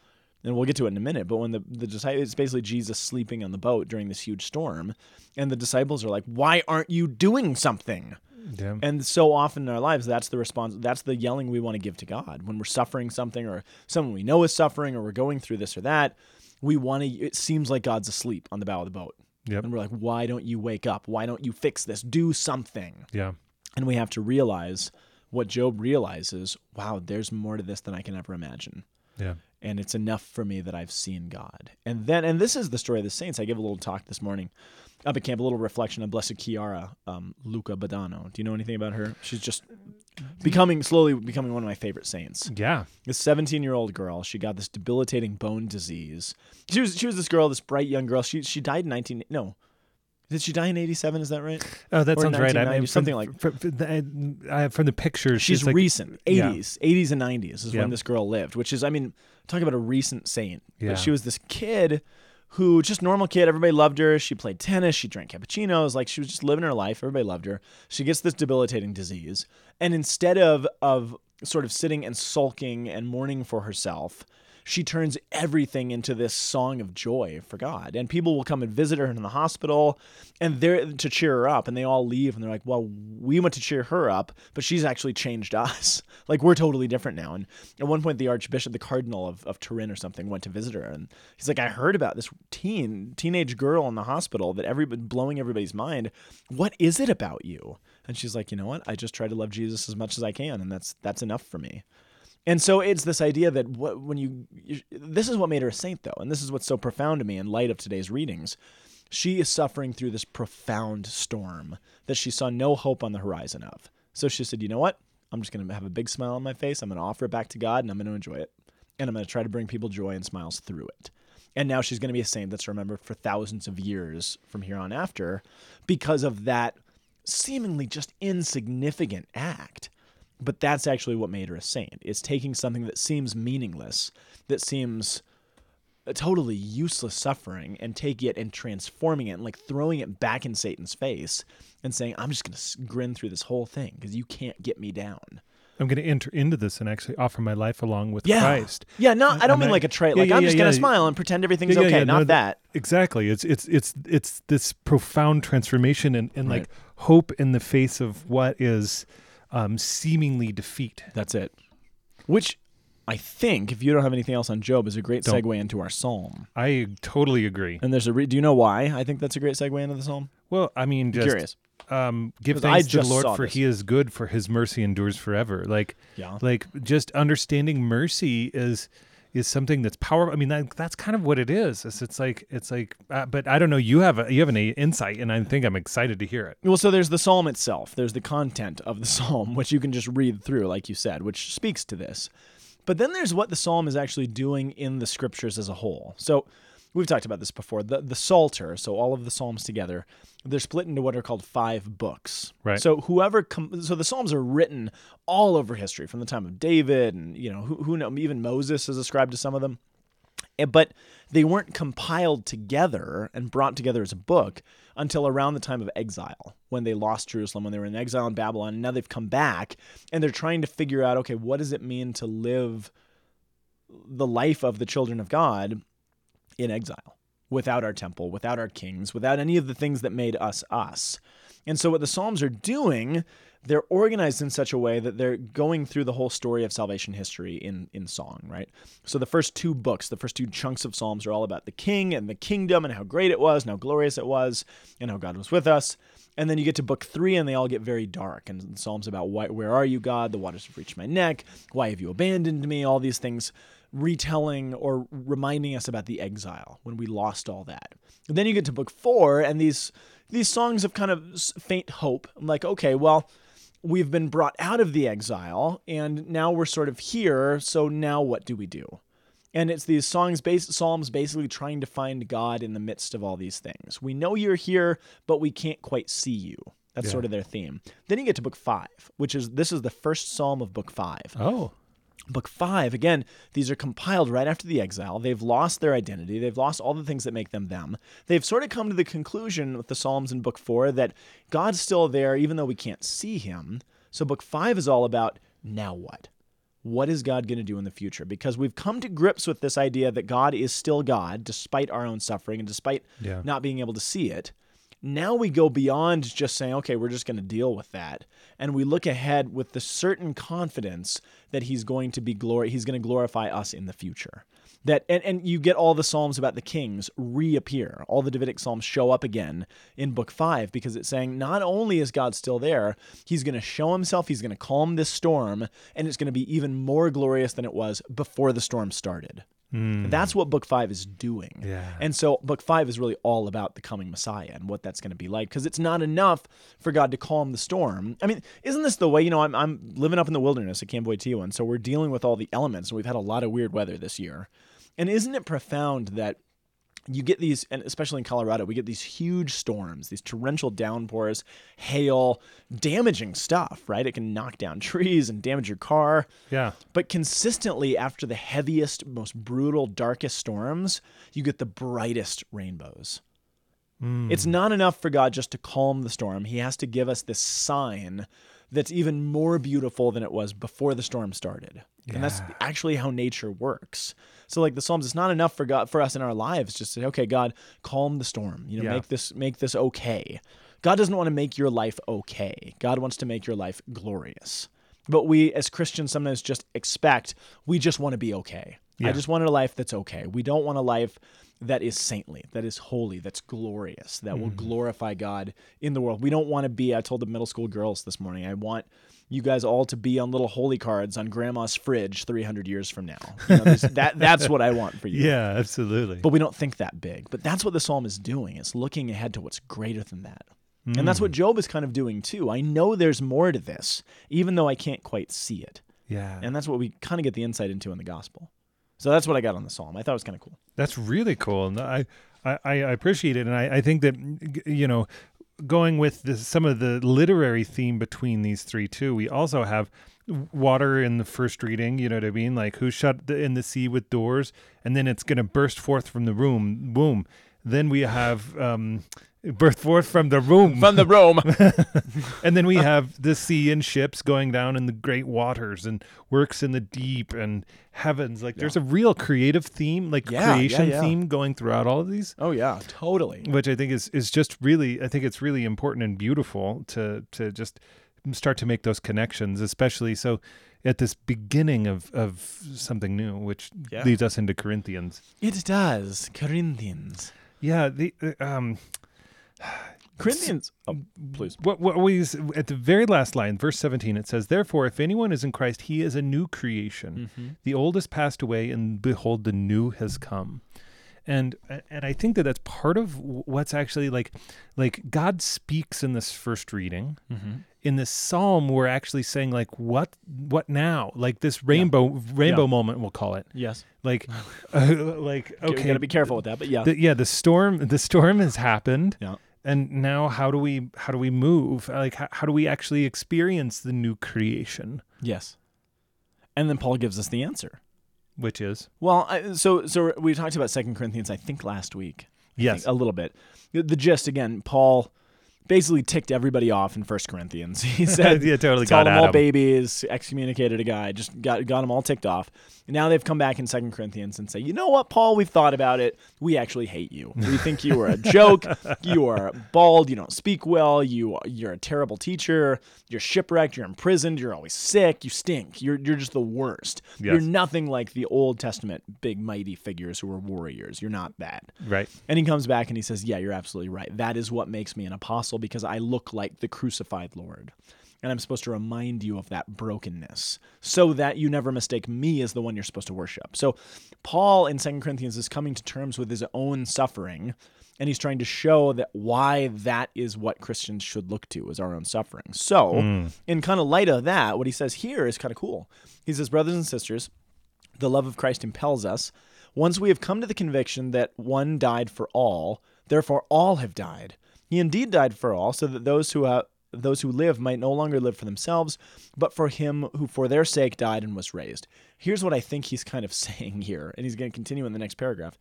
[0.43, 2.61] and we'll get to it in a minute, but when the the disciples, it's basically
[2.61, 4.93] Jesus sleeping on the boat during this huge storm,
[5.37, 8.15] and the disciples are like, "Why aren't you doing something?"
[8.59, 8.77] yeah.
[8.81, 10.75] And so often in our lives, that's the response.
[10.77, 14.13] That's the yelling we want to give to God when we're suffering something, or someone
[14.13, 16.15] we know is suffering, or we're going through this or that.
[16.61, 17.09] We want to.
[17.09, 19.15] It seems like God's asleep on the bow of the boat,
[19.47, 19.63] Yep.
[19.65, 21.07] and we're like, "Why don't you wake up?
[21.07, 22.01] Why don't you fix this?
[22.01, 23.33] Do something." Yeah.
[23.75, 24.91] And we have to realize
[25.33, 26.55] what Job realizes.
[26.75, 28.83] Wow, there's more to this than I can ever imagine
[29.19, 29.35] Yeah.
[29.61, 31.71] and it's enough for me that I've seen God.
[31.85, 33.39] And then, and this is the story of the saints.
[33.39, 34.49] I gave a little talk this morning
[35.05, 38.31] up at camp, a little reflection on Blessed Chiara, um, Luce Badano.
[38.31, 39.15] Do you know anything about her?
[39.21, 39.63] She's just
[40.43, 42.49] becoming slowly becoming one of my favorite saints.
[42.55, 42.85] Yeah.
[43.05, 46.35] This 17 year old girl, she got this debilitating bone disease.
[46.71, 48.21] She was she was this girl, this bright young girl.
[48.21, 49.55] She she died in 19 no.
[50.33, 51.21] Did she die in 87?
[51.21, 51.63] Is that right?
[51.91, 52.57] Oh, that Or sounds right.
[52.57, 55.41] I 1990, mean, something from, like- from, from the, from the pictures.
[55.41, 56.49] She's like, recent, yeah.
[56.51, 57.81] 80s, 80s and 90s is Yeah.
[57.81, 59.13] when this girl lived, which is, I mean,
[59.47, 60.61] talk about a recent saint.
[60.79, 60.89] Yeah.
[60.89, 62.01] But she was this kid
[62.49, 64.19] who, just normal kid, everybody loved her.
[64.19, 66.97] She played tennis, she drank cappuccinos, like she was just living her life.
[66.99, 67.61] Everybody loved her.
[67.87, 69.47] She gets this debilitating disease,
[69.79, 74.23] and instead of of sort of sitting and sulking and mourning for herself.
[74.63, 77.95] She turns everything into this song of joy for God.
[77.95, 79.99] And people will come and visit her in the hospital
[80.39, 82.89] and they're to cheer her up and they all leave and they're like, Well,
[83.19, 86.01] we went to cheer her up, but she's actually changed us.
[86.27, 87.33] like we're totally different now.
[87.33, 87.45] And
[87.79, 90.73] at one point the Archbishop, the Cardinal of, of Turin or something, went to visit
[90.73, 94.65] her and he's like, I heard about this teen teenage girl in the hospital that
[94.65, 96.11] everybody blowing everybody's mind.
[96.49, 97.77] What is it about you?
[98.07, 98.83] And she's like, you know what?
[98.87, 101.41] I just try to love Jesus as much as I can, and that's that's enough
[101.41, 101.83] for me.
[102.45, 105.69] And so it's this idea that what, when you, you, this is what made her
[105.69, 108.11] a saint, though, and this is what's so profound to me in light of today's
[108.11, 108.57] readings.
[109.09, 113.63] She is suffering through this profound storm that she saw no hope on the horizon
[113.63, 113.89] of.
[114.11, 114.99] So she said, you know what?
[115.31, 116.81] I'm just going to have a big smile on my face.
[116.81, 118.51] I'm going to offer it back to God, and I'm going to enjoy it.
[118.99, 121.11] And I'm going to try to bring people joy and smiles through it.
[121.55, 124.63] And now she's going to be a saint that's remembered for thousands of years from
[124.63, 125.41] here on after
[125.87, 126.75] because of that
[127.25, 129.89] seemingly just insignificant act.
[130.43, 131.97] But that's actually what made her a saint.
[132.01, 134.11] Is taking something that seems meaningless,
[134.47, 135.21] that seems
[136.05, 140.45] a totally useless suffering, and taking it and transforming it and like throwing it back
[140.45, 141.45] in Satan's face
[141.83, 144.91] and saying, "I'm just gonna grin through this whole thing because you can't get me
[144.91, 145.41] down."
[145.79, 148.41] I'm going to enter into this and actually offer my life along with Yeah.
[148.41, 148.85] Christ.
[148.99, 150.15] Yeah, no, I don't And mean I- like a trait.
[150.15, 150.75] Like yeah, I'm just gonna yeah.
[150.77, 152.03] smile and pretend everything's okay.
[152.05, 152.59] not no, that.
[152.75, 153.29] Exactly.
[153.29, 156.59] It's it's it's it's this profound transformation and, and Right.
[156.61, 159.05] like hope in the face of what is
[159.53, 161.03] um, seemingly defeat.
[161.13, 161.53] That's it.
[162.25, 162.57] Which
[163.07, 165.43] I think, if you don't have anything else on Job, is a great Don't.
[165.43, 166.47] segue into our psalm.
[166.55, 167.79] I totally agree.
[167.81, 168.13] And there's a.
[168.13, 170.29] Re- do you know why I think that's a great segue into the psalm?
[170.49, 171.55] Well, I mean, just Curious.
[171.89, 173.53] um, give 'Cause I thanks to the just Lord saw for this.
[173.55, 175.65] He is good, for His mercy endures forever.
[175.65, 176.37] Like, Yeah.
[176.41, 178.87] like just understanding mercy is
[179.33, 180.31] is something that's powerful.
[180.31, 181.85] I mean, that, that's kind of what it is.
[181.85, 183.77] It's, it's like it's like, uh, but I don't know.
[183.77, 186.57] You have a, you have an insight, and I think I'm excited to hear it.
[186.63, 187.95] Well, so there's the psalm itself.
[187.95, 191.23] There's the content of the psalm, which you can just read through, like you said,
[191.23, 192.29] which speaks to this.
[192.85, 196.13] But then there's what the psalm is actually doing in the scriptures as a whole.
[196.17, 196.45] So
[196.93, 197.83] we've talked about this before.
[197.83, 200.05] The the Psalter, so all of the psalms together,
[200.45, 202.53] they're split into what are called five books.
[202.63, 202.81] Right.
[202.81, 204.91] So whoever com- so the psalms are written
[205.25, 208.41] all over history from the time of David and you know who who know even
[208.41, 209.79] Moses is ascribed to some of them.
[210.59, 210.93] Eh, But
[211.31, 214.61] they weren't compiled together and brought together as a book
[214.95, 218.27] until around the time of exile, when they lost Jerusalem, when they were in exile
[218.27, 218.73] in Babylon.
[218.75, 219.77] And now they've come back
[220.11, 222.91] and they're trying to figure out okay, what does it mean to live
[224.05, 225.81] the life of the children of God
[226.57, 227.17] in exile
[227.49, 231.19] without our temple, without our kings, without any of the things that made us us?
[231.65, 233.23] And so, what the Psalms are doing,
[233.65, 237.13] they're organized in such a way that they're going through the whole story of salvation
[237.13, 238.69] history in, in song, right?
[239.05, 241.71] So, the first two books, the first two chunks of Psalms are all about the
[241.71, 244.65] king and the kingdom and how great it was and how glorious it was
[244.99, 245.95] and how God was with us.
[246.35, 248.49] And then you get to book three, and they all get very dark.
[248.49, 250.31] And the Psalms about why, where are you, God?
[250.31, 251.45] The waters have reached my neck.
[251.71, 252.83] Why have you abandoned me?
[252.83, 253.53] All these things
[253.93, 257.93] retelling or reminding us about the exile when we lost all that.
[258.27, 259.91] And then you get to book four, and these
[260.29, 262.27] these songs of kind of faint hope.
[262.35, 263.29] I'm like, okay, well,
[263.83, 267.59] we've been brought out of the exile, and now we're sort of here.
[267.59, 268.99] So now what do we do?
[269.53, 273.23] And it's these songs, base, psalms, basically trying to find God in the midst of
[273.23, 274.01] all these things.
[274.01, 274.97] We know you're here,
[275.27, 276.55] but we can't quite see you.
[276.95, 277.81] That's sort of their theme.
[278.07, 280.91] Then you get to book five, which is this is the first psalm of book
[280.91, 281.35] five.
[281.39, 281.71] Oh,
[282.29, 285.19] Book five, again, these are compiled right after the exile.
[285.19, 286.39] They've lost their identity.
[286.39, 287.97] They've lost all the things that make them them.
[288.27, 291.13] They've sort of come to the conclusion with the Psalms in book four that
[291.49, 293.81] God's still there, even though we can't see him.
[294.09, 296.29] So book five is all about now what?
[296.81, 298.25] What is God going to do in the future?
[298.25, 302.05] Because we've come to grips with this idea that God is still God, despite our
[302.05, 303.41] own suffering and despite Yeah.
[303.43, 304.51] not being able to see it.
[305.05, 308.23] Now we go beyond just saying, okay, we're just going to deal with that.
[308.57, 311.19] And we look ahead with the certain confidence
[311.51, 314.45] that he's going to be glory he's going to glorify us in the future.
[314.85, 318.05] That and, and you get all the psalms about the kings reappear.
[318.07, 319.65] All the Davidic psalms show up again
[319.97, 323.61] in book 5 because it's saying not only is God still there, he's going to
[323.61, 327.09] show himself, he's going to calm this storm, and it's going to be even more
[327.09, 329.43] glorious than it was before the storm started.
[329.73, 330.11] Hmm.
[330.11, 331.63] That's what book 5 is doing.
[331.65, 331.93] Yeah.
[331.99, 335.09] And so book five is really all about the coming Messiah and what that's going
[335.09, 335.49] to be like.
[335.49, 336.43] Because it's not enough
[336.79, 338.15] for God to calm the storm.
[338.21, 339.23] I mean, isn't this the way?
[339.23, 341.79] You know, I'm, I'm living up in the wilderness at Camp Wojtyla, and so we're
[341.79, 344.47] dealing with all the elements, and we've had a lot of weird weather this year.
[344.95, 346.37] And isn't it profound that
[347.07, 351.43] you get these, and especially in Colorado, we get these huge storms, these torrential downpours,
[351.77, 352.41] hail,
[352.73, 354.05] damaging stuff, right?
[354.05, 356.27] It can knock down trees and damage your car.
[356.49, 356.71] yeah.
[356.93, 361.01] But consistently, after the heaviest, most brutal, darkest storms,
[361.33, 363.21] you get the brightest rainbows.
[363.99, 364.31] Hmm.
[364.31, 366.45] It's not enough for God just to calm the storm.
[366.45, 368.27] He has to give us this sign
[368.71, 371.83] that's even more beautiful than it was before the storm started.
[372.09, 374.13] And that's actually how nature works.
[374.47, 376.93] So like the Psalms, it's not enough for God for us in our lives just
[376.93, 378.65] to say, okay, God, calm the storm.
[378.67, 378.95] You know, Yeah.
[378.95, 380.39] make this make this okay.
[380.81, 382.75] God doesn't want to make your life okay.
[382.79, 384.67] God wants to make your life glorious.
[385.07, 387.35] But we as Christians sometimes just expect
[387.65, 388.79] we just want to be okay.
[389.03, 390.27] I just want a life that's okay.
[390.27, 391.19] We don't want a life
[391.61, 394.55] that is saintly, that is holy, that's glorious, that will mm-hmm.
[394.55, 396.21] glorify God in the world.
[396.21, 398.85] We don't want to be, I told the middle school girls this morning, I want
[399.33, 403.05] you guys all to be on little holy cards on grandma's fridge 300 years from
[403.05, 403.17] now.
[403.49, 405.23] You know, that, that's what I want for you.
[405.23, 406.17] Yeah, absolutely.
[406.17, 407.29] But we don't think that big.
[407.29, 408.57] But that's what the psalm is doing.
[408.57, 410.45] It's looking ahead to what's greater than that.
[410.85, 411.35] And that's what mm.
[411.35, 412.49] Job is kind of doing too.
[412.49, 415.81] I know there's more to this, even though I can't quite see it.
[416.09, 416.39] yeah.
[416.43, 418.51] And that's what we kind of get the insight into in the gospel.
[418.97, 419.95] So that's what I got on the psalm.
[419.95, 420.59] I thought it was kind of cool.
[420.75, 422.05] That's really cool, and I
[422.45, 424.15] I, I appreciate it, and I, I think that
[424.65, 425.07] you know,
[425.67, 429.89] going with the, some of the literary theme between these three too, we also have
[430.51, 431.99] water in the first reading.
[431.99, 432.55] You know what I mean?
[432.55, 435.79] Like who shut the, in the sea with doors, and then it's going to burst
[435.79, 437.25] forth from the room womb.
[437.65, 439.03] Then we have um,
[439.43, 441.39] birth forth from the womb, From the Rome.
[442.43, 446.03] and then we have the sea and ships going down in the great waters and
[446.29, 448.41] works in the deep and heavens.
[448.41, 451.01] Like there's a real creative theme, like Yeah, yeah, creation yeah.
[451.01, 453.43] theme going throughout all of these oh yeah, totally.
[453.47, 457.25] which I think is is just really I think it's really important and beautiful to
[457.31, 457.79] to just
[458.31, 460.39] start to make those connections, especially so
[460.85, 462.39] at this beginning of of
[462.75, 464.03] something new, which Yeah.
[464.03, 465.21] leads us into Corinthians.
[465.41, 466.29] It does.
[466.33, 467.33] Corinthians.
[467.59, 468.77] Yeah, the um
[470.19, 470.71] Corinthians.
[470.87, 470.97] Oh,
[471.33, 471.57] please.
[471.63, 472.21] what what we
[472.55, 475.83] at the very last line, verse 17 it says, "Therefore if anyone is in Christ,
[475.83, 477.29] he is a new creation.
[477.37, 477.47] Mm-hmm.
[477.63, 480.61] The old has passed away and behold the new has come."
[481.25, 481.55] And
[481.89, 484.31] and I think that that's part of what's actually like
[484.77, 487.17] like God speaks in this first reading.
[487.31, 487.51] Mm-hmm.
[487.81, 492.67] in this psalm we're actually saying like what what now like this rainbow rainbow Yeah.
[492.67, 493.83] moment we'll call it Yes.
[494.03, 494.27] like
[494.73, 494.85] uh,
[495.17, 495.75] like Okay.
[495.81, 496.83] We gotta be careful with that, but yeah.
[496.83, 499.35] the, yeah the storm the storm has happened yeah.
[499.65, 503.05] And now how do we how do we move like how, how do we actually
[503.05, 505.55] experience the new creation Yes.
[506.55, 507.81] And then Paul gives us the answer.
[508.37, 512.27] which is Well, I, so so we talked about Second Corinthians, I think last week.
[512.57, 512.83] I Yes.
[512.83, 513.35] think, a little bit.
[513.71, 515.11] The, the gist again, Paul
[515.67, 517.81] basically ticked everybody off in First Corinthians.
[517.93, 519.31] He said, yeah totally got them all him.
[519.31, 522.49] babies, excommunicated a guy, just got got them all ticked off.
[522.87, 525.47] And now they've come back in Second Corinthians and say, you know what, Paul, we've
[525.47, 526.19] thought about it.
[526.41, 527.31] We actually hate you.
[527.35, 528.65] We think you are a joke.
[529.01, 530.09] you are bald.
[530.09, 531.01] You don't speak well.
[531.01, 532.79] You you're a terrible teacher.
[533.09, 533.77] You're shipwrecked.
[533.77, 534.39] You're imprisoned.
[534.39, 535.23] You're always sick.
[535.23, 535.81] You stink.
[535.81, 537.01] You're you're just the worst.
[537.19, 541.01] You're nothing like the Old Testament big mighty figures who were warriors.
[541.01, 541.71] You're not that.
[541.87, 544.09] right And he comes back and he says, Yeah, you're absolutely right.
[544.17, 547.71] That is what makes me an apostle because I look like the crucified Lord.
[548.21, 552.41] And I'm supposed to remind you of that brokenness so that you never mistake me
[552.41, 553.55] as the one you're supposed to worship.
[553.57, 553.75] So,
[554.23, 557.53] Paul in 2 Corinthians is coming to terms with his own suffering
[557.99, 561.79] and he's trying to show that why that is what Christians should look to is
[561.79, 562.51] our own suffering.
[562.51, 563.27] So, hmm.
[563.45, 565.89] in kind of light of that, what he says here is kind of cool.
[566.25, 567.29] He says, Brothers and sisters,
[567.99, 569.31] the love of Christ impels us.
[569.75, 573.95] Once we have come to the conviction that one died for all, therefore all have
[573.95, 574.37] died.
[574.65, 577.91] He indeed died for all, so that those who have those who live might no
[577.91, 578.99] longer live for themselves,
[579.35, 581.87] but for him who for their sake died and was raised.
[582.17, 584.93] Here's what I think he's kind of saying here, and he's going to continue in
[584.93, 585.57] the next paragraph.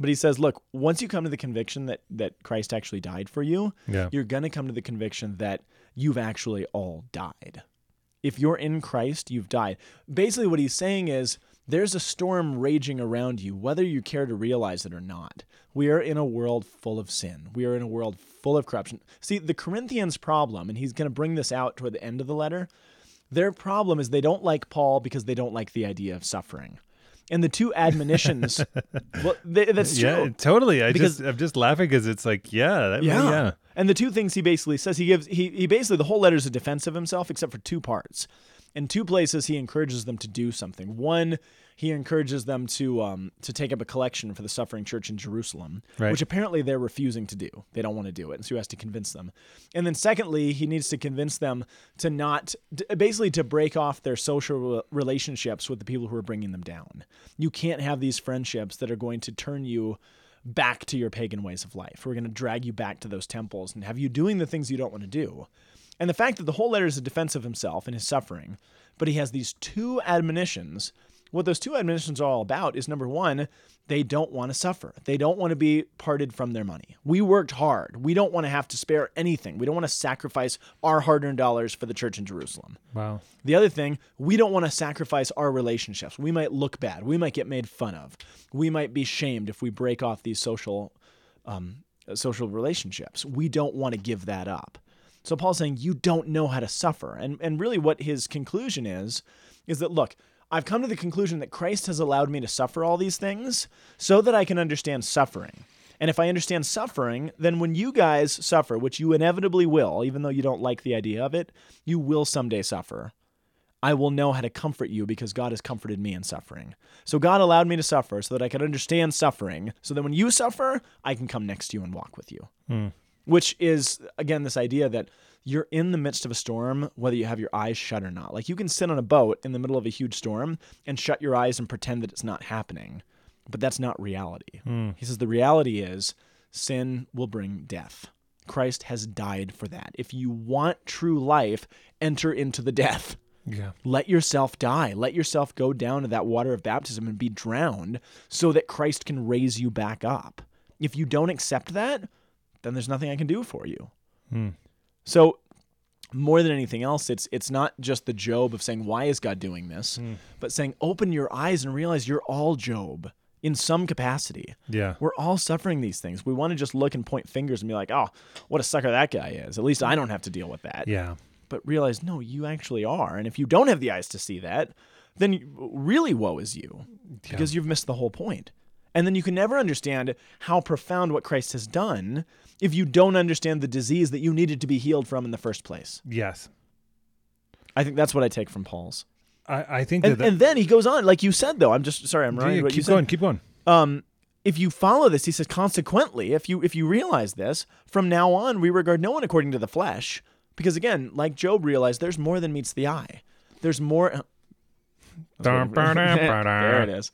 [0.00, 3.28] But he says, look, once you come to the conviction that that Christ actually died
[3.28, 4.08] for you, Yeah.
[4.12, 5.60] you're going to come to the conviction that
[5.94, 7.62] you've actually all died
[8.22, 9.76] if you're in Christ, you've died.
[10.12, 14.34] Basically, what he's saying is there's a storm raging around you, whether you care to
[14.34, 15.44] realize it or not.
[15.74, 17.48] We are in a world full of sin.
[17.54, 19.00] We are in a world full of corruption.
[19.20, 22.26] See, the Corinthians' problem, and he's going to bring this out toward the end of
[22.26, 22.68] the letter,
[23.30, 26.78] their problem is they don't like Paul because they don't like the idea of suffering.
[27.30, 28.62] And the two admonitions,
[29.24, 30.08] well, they, that's true.
[30.24, 33.30] yeah totally I Because- just I'm just laughing because it's like yeah that, Yeah.
[33.30, 36.20] yeah And the two things he basically says, he gives he he basically the whole
[36.20, 38.26] letter is a defense of himself, except for two parts.
[38.74, 40.96] In two places, he encourages them to do something.
[40.96, 41.38] One,
[41.76, 45.16] he encourages them to um, to take up a collection for the suffering church in
[45.16, 46.10] Jerusalem, Right.
[46.10, 47.48] which apparently they're refusing to do.
[47.72, 49.30] They don't want to do it, and so he has to convince them.
[49.74, 51.64] And then secondly, he needs to convince them
[51.98, 52.54] to not
[52.96, 57.04] basically to break off their social relationships with the people who are bringing them down.
[57.36, 59.98] You can't have these friendships that are going to turn you
[60.44, 62.04] back to your pagan ways of life.
[62.04, 64.70] We're going to drag you back to those temples and have you doing the things
[64.70, 65.46] you don't want to do.
[66.00, 68.58] And the fact that the whole letter is a defense of himself and his suffering,
[68.98, 70.92] but he has these two admonitions.
[71.30, 73.48] What those two admonitions are all about is number one,
[73.88, 74.94] they don't want to suffer.
[75.04, 76.96] They don't want to be parted from their money.
[77.04, 78.04] We worked hard.
[78.04, 79.58] We don't want to have to spare anything.
[79.58, 82.78] We don't want to sacrifice our hard earned dollars for the church in Jerusalem.
[82.94, 86.18] wow The other thing, we don't want to sacrifice our relationships.
[86.18, 87.02] We might look bad.
[87.04, 88.16] We might get made fun of.
[88.52, 90.92] We might be shamed if we break off these social,
[91.44, 91.78] um,
[92.14, 93.24] social relationships.
[93.24, 94.78] We don't want to give that up.
[95.22, 98.86] So Paul's saying you don't know how to suffer, and and really what his conclusion
[98.86, 99.22] is,
[99.66, 100.16] is that look,
[100.50, 103.68] I've come to the conclusion that Christ has allowed me to suffer all these things
[103.96, 105.64] so that I can understand suffering.
[105.98, 110.22] And if I understand suffering, then when you guys suffer, which you inevitably will, even
[110.22, 111.52] though you don't like the idea of it,
[111.84, 113.12] you will someday suffer.
[113.82, 116.74] I will know how to comfort you because God has comforted me in suffering.
[117.04, 120.12] So God allowed me to suffer so that I could understand suffering, so that when
[120.12, 122.48] you suffer, I can come next to you and walk with you.
[122.68, 122.88] Hmm.
[123.24, 125.08] Which is, again, this idea that
[125.44, 128.32] you're in the midst of a storm, whether you have your eyes shut or not.
[128.32, 130.98] Like you can sit on a boat in the middle of a huge storm and
[130.98, 133.02] shut your eyes and pretend that it's not happening.
[133.50, 134.60] But that's not reality.
[134.64, 134.90] Hmm.
[134.96, 136.14] He says the reality is
[136.50, 138.06] sin will bring death.
[138.46, 139.92] Christ has died for that.
[139.94, 141.66] If you want true life,
[142.00, 143.16] enter into the death.
[143.44, 143.72] Yeah.
[143.84, 144.92] Let yourself die.
[144.94, 149.04] Let yourself go down to that water of baptism and be drowned so that Christ
[149.04, 150.42] can raise you back up.
[150.78, 152.08] If you don't accept that,
[152.62, 153.90] then there's nothing I can do for you.
[154.30, 154.48] Hmm.
[155.04, 155.38] So
[156.12, 159.38] more than anything else, it's it's not just the Job of saying, Why is God
[159.38, 159.96] doing this?
[159.96, 160.14] Hmm.
[160.40, 163.10] But saying, open your eyes and realize you're all Job
[163.42, 164.54] in some capacity.
[164.68, 164.94] Yeah.
[165.00, 166.24] We're all suffering these things.
[166.24, 168.08] We want to just look and point fingers and be like, oh,
[168.48, 169.58] what a sucker that guy is.
[169.58, 170.84] At least I don't have to deal with that.
[170.86, 171.16] Yeah.
[171.48, 173.16] But realize, no, you actually are.
[173.16, 174.70] And if you don't have the eyes to see that,
[175.16, 176.86] then really woe is you
[177.28, 178.52] because you've missed the whole point.
[178.94, 182.24] And then you can never understand how profound what Christ has done
[182.60, 185.38] if you don't understand the disease that you needed to be healed from in the
[185.38, 186.02] first place.
[186.08, 186.48] Yes.
[187.74, 189.06] I think that's what I take from Paul's.
[189.46, 191.72] I, I think And, that, and then he goes on, like you said, though.
[191.72, 192.56] I'm just sorry, I'm Yeah, running.
[192.58, 193.40] yeah, what you keep going, keep going.
[193.66, 194.04] um,
[194.44, 198.32] if you follow this, he says, consequently, if you if you realize this, from now
[198.32, 200.20] on we regard no one according to the flesh,
[200.56, 203.22] because again, like Job realized, there's more than meets the eye.
[203.60, 204.12] There's more.
[205.38, 207.10] there it is.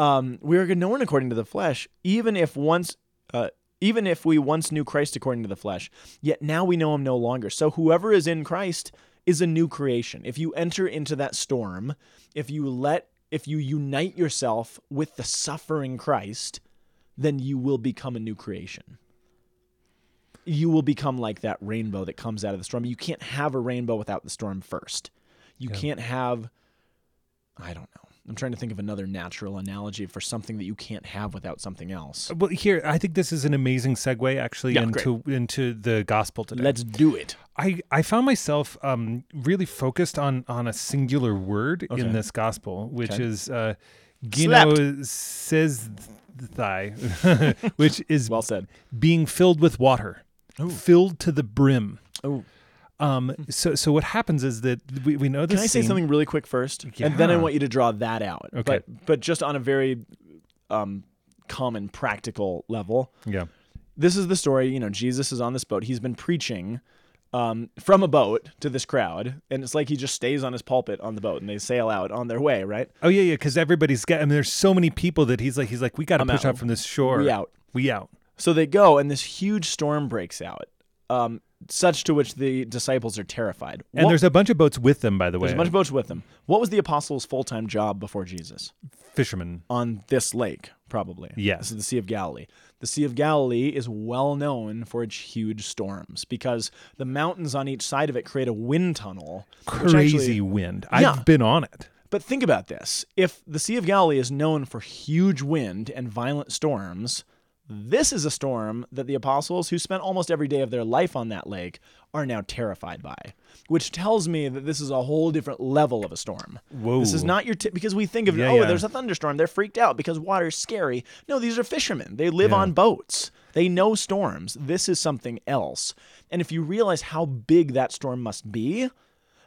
[0.00, 2.96] Um, we are known according to the flesh, even if once,
[3.34, 3.50] uh,
[3.82, 5.90] even if we once knew Christ according to the flesh,
[6.22, 7.50] yet now we know him no longer.
[7.50, 8.92] So whoever is in Christ
[9.26, 10.22] is a new creation.
[10.24, 11.94] If you enter into that storm,
[12.34, 16.60] if you let, if you unite yourself with the suffering Christ,
[17.18, 18.96] then you will become a new creation.
[20.46, 22.86] You will become like that rainbow that comes out of the storm.
[22.86, 25.10] You can't have a rainbow without the storm first.
[25.58, 26.48] You can't have
[27.58, 28.09] I don't know.
[28.30, 31.60] I'm trying to think of another natural analogy for something that you can't have without
[31.60, 32.30] something else.
[32.32, 36.44] Well, here I think this is an amazing segue actually Yeah, into into the gospel
[36.44, 36.62] today.
[36.62, 37.34] Let's do it.
[37.56, 42.00] I, I found myself um, really focused on on a singular word Okay.
[42.00, 43.24] in this gospel, which Okay.
[43.24, 43.74] is uh.
[44.28, 45.88] Gino says
[46.54, 46.90] thigh,
[47.76, 48.68] which is Well said.
[48.96, 50.22] being filled with water,
[50.70, 51.98] filled to the brim.
[52.22, 52.44] Oh,
[53.00, 55.56] Um, so so what happens is that we, we know this.
[55.56, 57.38] can I say scene- something really quick first, and then I Yeah.
[57.40, 58.50] want you to draw that out.
[58.52, 58.62] Okay.
[58.62, 60.04] But but just on a very
[60.68, 61.04] um,
[61.48, 63.12] common practical level.
[63.26, 63.44] Yeah.
[63.96, 64.68] This is the story.
[64.68, 65.84] You know, Jesus is on this boat.
[65.84, 66.80] He's been preaching
[67.32, 70.62] um, from a boat to this crowd, and it's like he just stays on his
[70.62, 72.64] pulpit on the boat, and they sail out on their way.
[72.64, 72.90] Right.
[73.02, 73.34] Oh yeah, yeah.
[73.34, 74.16] Because everybody's got.
[74.20, 76.28] I mean, there's so many people that he's like, he's like, we got to I'm
[76.28, 76.50] push out.
[76.50, 77.18] out from this shore.
[77.18, 77.50] We out.
[77.72, 78.10] We out.
[78.36, 80.64] So they go, and this huge storm breaks out,
[81.10, 83.82] um, such to which the disciples are terrified.
[83.94, 85.48] And What- there's a bunch of boats with them, by the way.
[85.48, 86.22] there's a bunch of boats with them.
[86.46, 88.72] What was the apostles' full time job before Jesus?
[89.12, 89.62] fishermen.
[89.68, 91.30] On this lake, probably.
[91.36, 91.58] Yes.
[91.58, 92.46] This is the Sea of Galilee.
[92.78, 97.66] The Sea of Galilee is well known for its huge storms because the mountains on
[97.66, 99.46] each side of it create a wind tunnel.
[99.66, 100.86] Crazy actually- wind.
[100.92, 101.10] Yeah.
[101.12, 101.88] I've been on it.
[102.08, 103.04] But think about this.
[103.16, 107.24] If the Sea of Galilee is known for huge wind and violent storms,
[107.72, 111.14] this is a storm that the apostles, who spent almost every day of their life
[111.14, 111.78] on that lake,
[112.12, 113.16] are now terrified by,
[113.68, 116.58] which tells me that this is a whole different level of a storm.
[116.70, 116.98] Whoa.
[117.00, 118.64] This is not your tip because we think of Yeah, oh, yeah.
[118.66, 121.04] there's a thunderstorm, they're freaked out because water's scary.
[121.28, 122.16] No, these are fishermen.
[122.16, 122.56] They live Yeah.
[122.58, 123.30] on boats.
[123.52, 124.56] They know storms.
[124.60, 125.94] This is something else.
[126.30, 128.90] And if you realize how big that storm must be,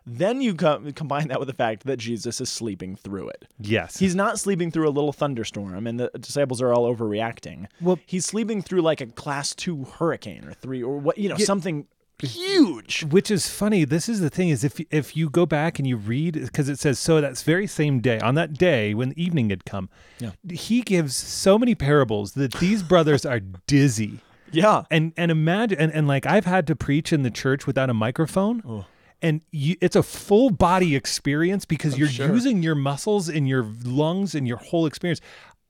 [0.06, 3.46] then you co- combine that with the fact that Jesus is sleeping through it.
[3.60, 3.98] Yes.
[3.98, 7.68] He's not sleeping through a little thunderstorm and the disciples are all overreacting.
[7.82, 11.38] Well- he's sleeping through like a class 2 hurricane or 3 or what, you know,
[11.38, 11.88] something
[12.28, 13.04] huge.
[13.06, 15.98] which is funny this is the thing is if if you go back and you
[15.98, 19.66] read because it says so that's very same day on that day when evening had
[19.66, 19.90] come
[20.20, 20.32] Yeah.
[20.50, 24.20] he gives so many parables that these brothers are dizzy
[24.54, 24.84] Yeah.
[24.90, 27.94] and and imagine and, and like i've had to preach in the church without a
[27.94, 28.86] microphone
[29.24, 32.28] and you, it's a full body experience because oh, you're sure.
[32.28, 35.22] using your muscles and your lungs and your whole experience.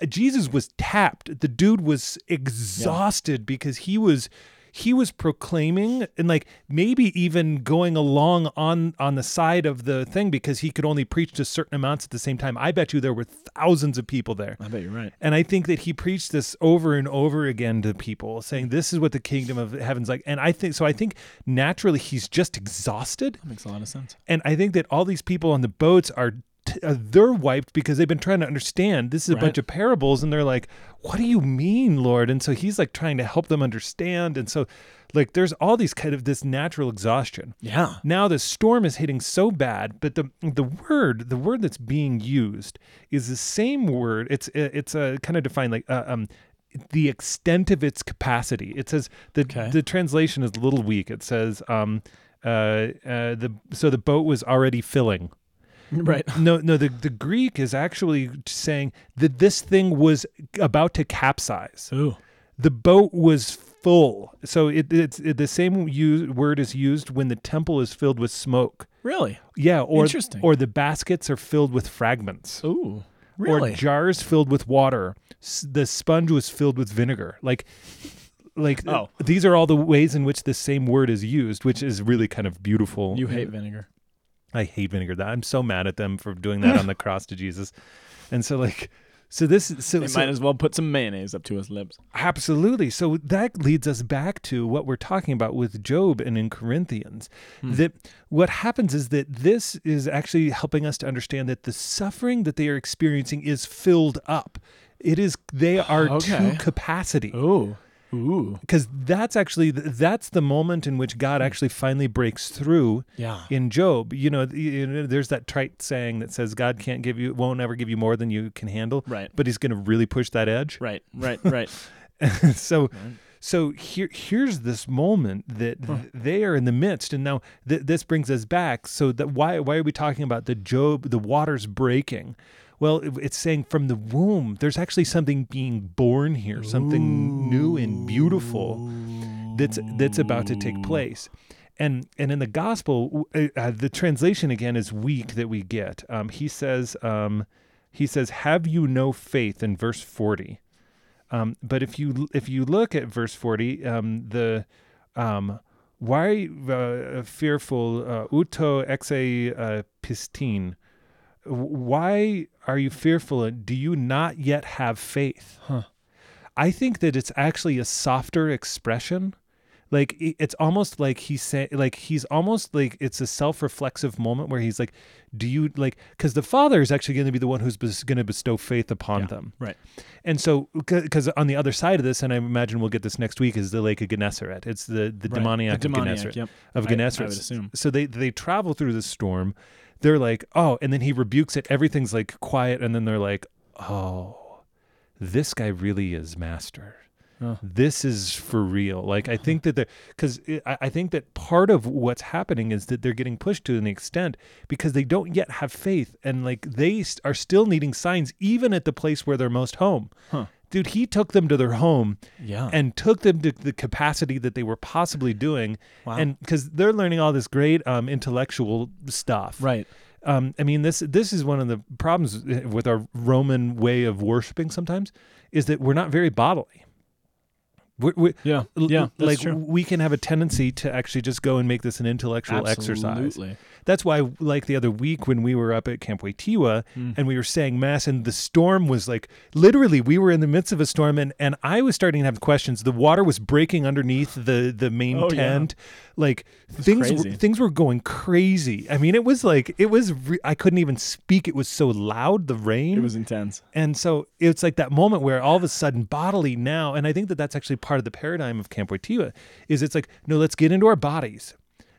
[0.01, 1.39] Uh, Jesus was tapped.
[1.39, 4.27] The dude was exhausted because he was
[4.75, 10.03] he was proclaiming and like maybe even going along on on the side of the
[10.03, 12.91] thing because he could only preach to certain amounts at the same time i bet
[12.91, 15.13] you there were thousands of people there I bet you're right.
[15.21, 18.93] and I think that he preached this over and over again to people, saying, This
[18.93, 20.23] is what the kingdom of heaven's like.
[20.25, 20.85] And I think so.
[20.85, 23.35] I think naturally he's just exhausted.
[23.35, 24.15] That makes a lot of sense.
[24.27, 26.33] And I think that all these people on the boats are.
[26.65, 29.41] T- uh, they're wiped because they've been trying to understand this is a Right.
[29.41, 30.67] bunch of parables and they're like
[31.01, 34.49] what do you mean lord and so he's like trying to help them understand and
[34.49, 34.65] so
[35.13, 37.95] like there's all these kind of this natural exhaustion Yeah.
[38.03, 42.19] now the storm is hitting so bad, but the the word the word that's being
[42.21, 42.79] used
[43.11, 44.27] is the same word.
[44.31, 46.27] It's it's a kind of defined like uh, um
[46.91, 48.73] the extent of its capacity.
[48.75, 49.69] It says the Okay.
[49.69, 51.11] the translation is a little weak.
[51.11, 52.01] It says um
[52.43, 52.47] uh,
[53.05, 55.29] uh the so the boat was already filling.
[56.01, 56.25] Right.
[56.37, 56.77] No, no.
[56.77, 60.25] The, the Greek is actually saying that this thing was
[60.59, 61.89] about to capsize.
[61.93, 62.17] Ooh.
[62.57, 64.33] the boat was full.
[64.45, 68.19] So it, it's it, the same use, word is used when the temple is filled
[68.19, 68.87] with smoke.
[69.03, 69.39] Really?
[69.57, 70.41] Yeah, or Interesting.
[70.41, 72.63] or the baskets are filled with fragments.
[72.63, 73.03] Ooh.
[73.37, 73.71] Really?
[73.73, 75.15] Or jars filled with water.
[75.41, 77.37] S- The sponge was filled with vinegar.
[77.41, 77.65] Like
[78.55, 79.09] like Oh.
[79.23, 82.27] these are all the ways in which the same word is used, which is really
[82.27, 83.15] kind of beautiful.
[83.17, 83.87] you hate vinegar.
[84.53, 85.15] I hate vinegar.
[85.15, 87.71] That I'm so mad at them for doing that on the cross to Jesus.
[88.31, 88.89] And so like
[89.29, 91.97] so this so, They so might as well put some mayonnaise up to his lips.
[92.13, 92.91] Absolutely.
[92.91, 97.29] So that leads us back to what we're talking about with Job and in Corinthians.
[97.61, 97.73] Hmm.
[97.73, 97.93] That
[98.29, 102.57] what happens is that this is actually helping us to understand that the suffering that
[102.57, 104.59] they are experiencing is filled up.
[104.99, 106.51] It is they are Okay.
[106.51, 107.31] to capacity.
[108.13, 108.57] Ooh.
[108.61, 113.41] Because that's actually that's the moment in which God actually finally breaks through Yeah.
[113.49, 114.13] in Job.
[114.13, 117.89] You know, there's that trite saying that says God can't give you won't ever give
[117.89, 119.03] you more than you can handle.
[119.07, 119.31] Right.
[119.35, 120.79] But he's going to really push that edge.
[120.79, 121.01] Right.
[121.13, 121.39] Right.
[121.43, 121.69] Right.
[122.55, 122.89] so
[123.39, 127.81] so here here's this moment that th- they are in the midst and now th-
[127.83, 131.19] this brings us back so that why why are we talking about the job the
[131.19, 132.35] waters breaking
[132.83, 137.05] well it's saying from the womb there's actually something being born here something
[137.49, 138.69] new and beautiful
[139.55, 141.29] that's that's about to take place.
[141.77, 146.03] And and in the gospel uh, uh, the translation again is weak that we get.
[146.09, 147.45] Um, he says um,
[147.91, 149.61] he says have you no faith?
[149.63, 150.59] in verse 40
[151.31, 154.65] um, but if you if you look at verse 40 um, the
[155.15, 155.59] um,
[155.99, 160.75] why uh, fearful uh, uto exe uh, pistin
[161.45, 165.83] why are you fearful and do you not yet have faith Huh.
[166.55, 169.33] I think that it's actually a softer expression.
[169.89, 174.59] Like it's almost like he's saying, like he's almost like it's a self-reflexive moment where
[174.59, 174.91] he's like,
[175.35, 178.03] "Do you like?" Because the father is actually going to be the one who's bes-
[178.03, 179.75] going to bestow faith upon them, Right.
[180.23, 183.17] and so because on the other side of this, and I imagine we'll get this
[183.19, 184.65] next week, is the Lake of Gennesaret.
[184.67, 185.33] It's the the Right.
[185.33, 186.49] demoniac, The of Gennesaret yep.
[186.75, 187.29] of I- Gennesaret.
[187.29, 187.69] I would assume.
[187.75, 189.53] So they they travel through the storm.
[190.03, 191.65] They're like, oh, and then he rebukes it.
[191.69, 193.47] Everything's like quiet, and then they're like,
[193.79, 194.59] oh,
[195.19, 196.97] this guy really is master.
[197.61, 199.01] This is for real.
[199.01, 202.85] Like I think that the because I I think that part of what's happening is
[202.87, 204.37] that they're getting pushed to an extent
[204.67, 208.85] because they don't yet have faith, and like they are still needing signs even at
[208.85, 210.09] the place where they're most home.
[210.31, 210.45] Huh.
[210.73, 212.67] Dude, he took them to their home Yeah.
[212.73, 216.17] and took them to the capacity that they were possibly doing Wow.
[216.17, 219.85] and because they're learning all this great um, intellectual stuff right.
[220.23, 224.21] um, i mean this this is one of the problems with our roman way of
[224.23, 225.11] worshiping sometimes
[225.51, 226.83] is that we're not very bodily
[227.99, 228.63] we're, we Yeah.
[228.75, 229.09] Yeah.
[229.17, 229.55] That's like true.
[229.55, 233.05] we can have a tendency to actually just go and make this an intellectual exercise
[233.27, 233.57] Absolutely.
[233.85, 237.13] That's why, like the other week when we were up at Camp Wojtyla Mm.
[237.17, 240.47] and we were saying mass, and the storm was like literally we were in the
[240.47, 242.83] midst of a storm, and and I was starting to have questions.
[242.83, 245.35] The water was breaking underneath the the main Oh, yeah.
[245.53, 245.75] tent,
[246.15, 248.87] like things were, things were going crazy.
[248.89, 250.13] I mean, it was like it was.
[250.13, 251.47] Re- I couldn't even speak.
[251.47, 252.47] It was so loud.
[252.47, 252.97] The rain.
[252.97, 253.61] It was intense.
[253.73, 257.13] And so it's like that moment where all of a sudden bodily now, and I
[257.13, 259.31] think that that's actually part of the paradigm of Camp Wojtyla,
[259.67, 261.55] is it's like, no, let's get into our bodies.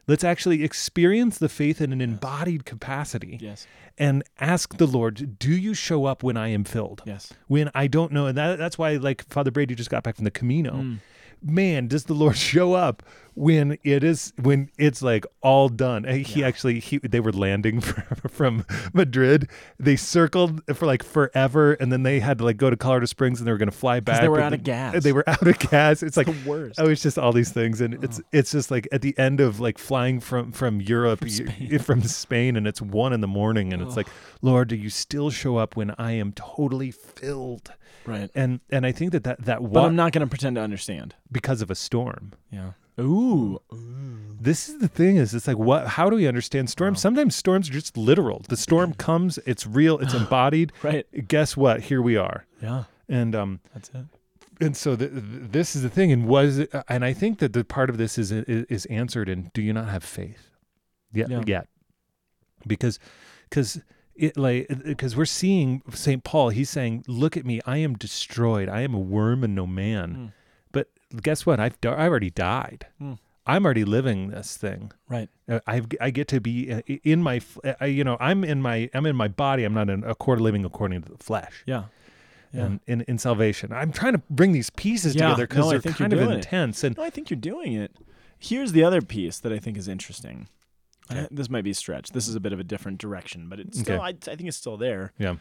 [0.07, 3.67] Let's actually experience the faith in an embodied capacity Yes.
[3.99, 7.03] and ask the Lord, do you show up when I am filled?
[7.07, 7.33] Yes.
[7.47, 8.27] When I don't know.
[8.27, 10.75] And that, that's why, like, Father Brady just got back from the Camino.
[10.75, 10.99] Mm.
[11.43, 13.03] Man, does the Lord show up
[13.35, 16.07] when it is when it's like all done?
[16.07, 19.49] Uh, He actually he they were landing from, from Madrid.
[19.79, 23.41] They circled for like forever, and then they had to like go to Colorado Springs,
[23.41, 24.21] and they were going to fly back.
[24.21, 25.03] they were out of gas.
[25.03, 26.03] They were out of gas.
[26.03, 26.79] It's like the worst.
[26.81, 29.61] Oh, it's just all these things, and it's it's just like at the end of
[29.61, 33.73] like flying from from Europe from Spain, from Spain and it's one in the morning,
[33.73, 34.09] and it's like,
[34.43, 37.73] Lord, do you still show up when I am totally filled?
[38.07, 38.31] Right.
[38.35, 41.15] And and I think that that that But I'm not going to pretend to understand.
[41.33, 42.33] because of a storm.
[42.51, 42.73] Yeah.
[43.01, 43.59] Ooh.
[44.41, 47.01] This is the thing is it's like what how do we understand storms?
[47.01, 48.43] Sometimes storms are just literal.
[48.49, 50.73] The storm comes, it's real, it's embodied.
[50.83, 51.07] Right.
[51.29, 51.81] Guess what?
[51.83, 52.47] Here we are.
[52.63, 52.85] Yeah.
[53.09, 54.05] And um That's it.
[54.61, 57.53] and so th- th- this is the thing and was it, and I think that
[57.53, 60.51] the part of this is is, is answered in do you not have faith?
[61.13, 61.43] Yet Yeah.
[61.47, 61.69] yet.
[62.67, 62.99] Because
[63.51, 63.81] cuz
[64.15, 66.23] it like because we're seeing St.
[66.23, 69.67] Paul he's saying look at me I am destroyed I am a worm and no
[69.67, 70.15] man.
[70.17, 70.33] Mm.
[71.23, 71.61] Guess what?
[71.61, 72.87] I've di- I already died.
[73.01, 73.19] Mm.
[73.47, 74.91] I'm already living this thing.
[75.09, 75.29] Right.
[75.49, 77.41] Uh, I I get to be uh, in my
[77.81, 79.65] uh, you know I'm in my I'm in my body.
[79.65, 81.63] I'm not in a quarter living according to the flesh.
[81.67, 81.85] Yeah.
[82.53, 82.67] Yeah.
[82.67, 85.93] And in, in salvation, I'm trying to bring these pieces Yeah, together because no, they're
[85.93, 86.37] kind of doing it.
[86.37, 86.85] intense.
[86.85, 87.97] And No, I think you're doing it.
[88.39, 90.47] Here's the other piece that I think is interesting.
[91.11, 91.23] Okay.
[91.23, 92.11] Uh, this might be a stretch.
[92.13, 94.05] This is a bit of a different direction, but it's still, Okay.
[94.05, 95.13] I, I think it's still there.
[95.19, 95.35] yeah,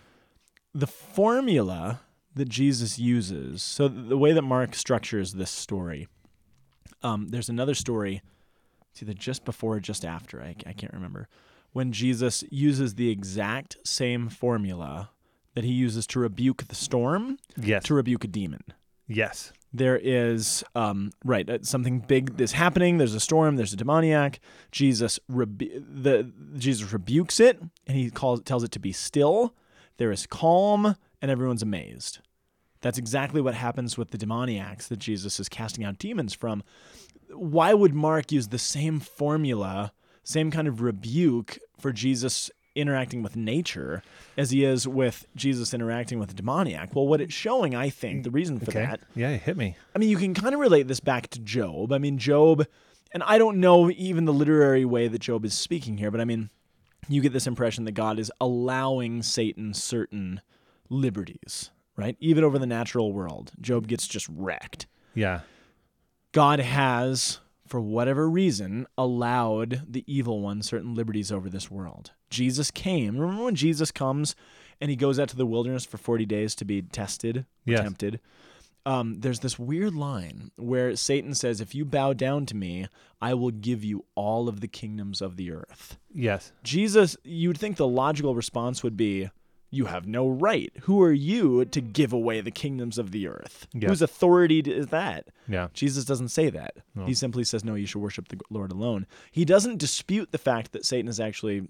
[0.74, 2.02] The formula
[2.36, 3.62] that Jesus uses.
[3.62, 6.08] So the way that Mark structures this story,
[7.02, 8.22] um, there's another story.
[8.92, 10.42] It's either just before or just after.
[10.42, 11.28] I, I can't remember.
[11.72, 15.10] When Jesus uses the exact same formula
[15.56, 17.84] that he uses to rebuke the storm Yes.
[17.86, 18.62] to rebuke a demon.
[19.08, 19.52] Yes.
[19.76, 23.00] There is um, right uh, something big is happening.
[23.00, 23.56] There's a storm.
[23.56, 24.40] There's a demoniac.
[24.72, 29.56] Jesus rebu- the Jesus rebukes it and he calls tells it to be still.
[29.98, 32.20] There is calm and everyone's amazed.
[32.82, 36.64] That's exactly what happens with the demoniacs that Jesus is casting out demons from.
[37.30, 39.94] Why would Mark use the same formula,
[40.26, 44.04] same kind of rebuke for Jesus interacting with nature
[44.36, 46.94] as he is with Jesus interacting with the demoniac?
[46.94, 48.82] Well, what it's showing, I think, the reason for Okay.
[48.82, 49.78] that Yeah, hit me.
[49.96, 51.94] I mean, you can kind of relate this back to Job.
[51.94, 52.68] I mean, Job,
[53.14, 56.26] and I don't know even the literary way that Job is speaking here, but I
[56.26, 56.50] mean,
[57.08, 60.42] you get this impression that God is allowing Satan certain
[60.94, 62.16] liberties, right?
[62.20, 63.52] Even over the natural world.
[63.60, 64.86] Job gets just wrecked.
[65.14, 65.42] Yeah.
[66.32, 72.12] God has, for whatever reason, allowed the evil one certain liberties over this world.
[72.30, 73.18] Jesus came.
[73.18, 74.36] Remember when Jesus comes
[74.82, 77.82] and he goes out to the wilderness for 40 days to be tested, Yes.
[77.82, 78.20] tempted?
[78.86, 82.88] Um, there's this weird line where Satan says, If you bow down to me,
[83.22, 85.98] I will give you all of the kingdoms of the earth.
[86.14, 86.52] Yes.
[86.64, 89.30] Jesus, you'd think the logical response would be,
[89.74, 90.72] You have no right.
[90.82, 93.68] Who are you to give away the kingdoms of the earth?
[93.74, 93.90] Yeah.
[93.90, 95.30] Whose authority is that?
[95.48, 95.70] Yeah.
[95.74, 96.78] Jesus doesn't say that.
[97.06, 99.08] He simply says, no, you should worship the Lord alone.
[99.32, 101.70] He doesn't dispute the fact that Satan is actually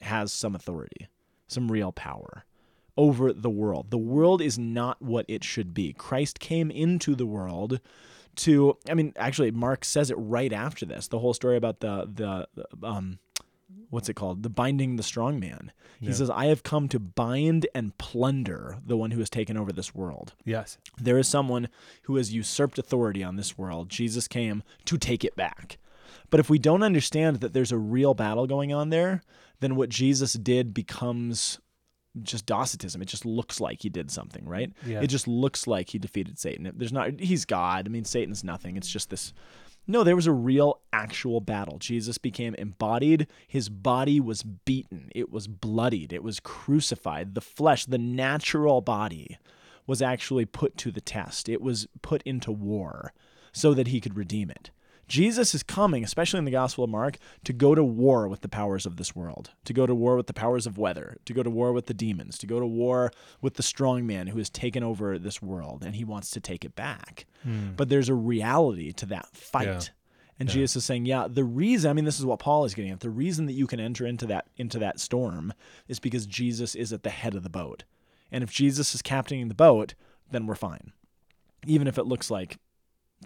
[0.00, 1.08] has some authority,
[1.46, 2.44] some real power
[2.96, 3.90] over the world.
[3.90, 5.92] The world is not what it should be.
[5.92, 7.80] Christ came into the world
[8.34, 11.08] to I mean actually Mark says it right after this.
[11.08, 13.18] The whole story about the the um
[13.90, 14.42] what's it called?
[14.42, 15.72] The binding the strong man.
[16.00, 19.72] He says I have come to bind and plunder the one who has taken over
[19.72, 20.34] this world.
[20.44, 20.76] Yes.
[21.00, 21.68] There is someone
[22.02, 23.88] who has usurped authority on this world.
[23.88, 25.78] Jesus came to take it back.
[26.28, 29.22] But if we don't understand that there's a real battle going on there,
[29.60, 31.60] then what Jesus did becomes
[32.22, 33.00] just Docetism.
[33.00, 34.72] It just looks like he did something, right?
[34.84, 35.00] Yeah.
[35.02, 36.70] It just looks like he defeated Satan.
[36.74, 37.86] There's not he's God.
[37.86, 38.76] I mean Satan's nothing.
[38.76, 39.32] It's just this
[39.86, 41.78] no, there was a real actual battle.
[41.78, 43.26] Jesus became embodied.
[43.48, 45.10] His body was beaten.
[45.14, 46.12] It was bloodied.
[46.12, 47.34] It was crucified.
[47.34, 49.38] The flesh, the natural body,
[49.86, 51.48] was actually put to the test.
[51.48, 53.12] It was put into war
[53.52, 54.70] so that he could redeem it.
[55.08, 58.48] Jesus is coming, especially in the Gospel of Mark, to go to war with the
[58.48, 61.42] powers of this world, to go to war with the powers of weather, to go
[61.42, 64.48] to war with the demons, to go to war with the strong man who has
[64.48, 67.26] taken over this world and he wants to take it back.
[67.42, 67.72] Hmm.
[67.76, 69.66] But there's a reality to that fight.
[69.66, 69.80] Yeah.
[70.38, 72.90] And Jesus is saying, yeah, the reason I mean this is what Paul is getting
[72.90, 73.00] at.
[73.00, 75.52] The reason that you can enter into that into that storm
[75.86, 77.84] is because Jesus is at the head of the boat.
[78.32, 79.94] And if Jesus is captaining the boat,
[80.30, 80.92] then we're fine.
[81.66, 82.58] Even if it looks like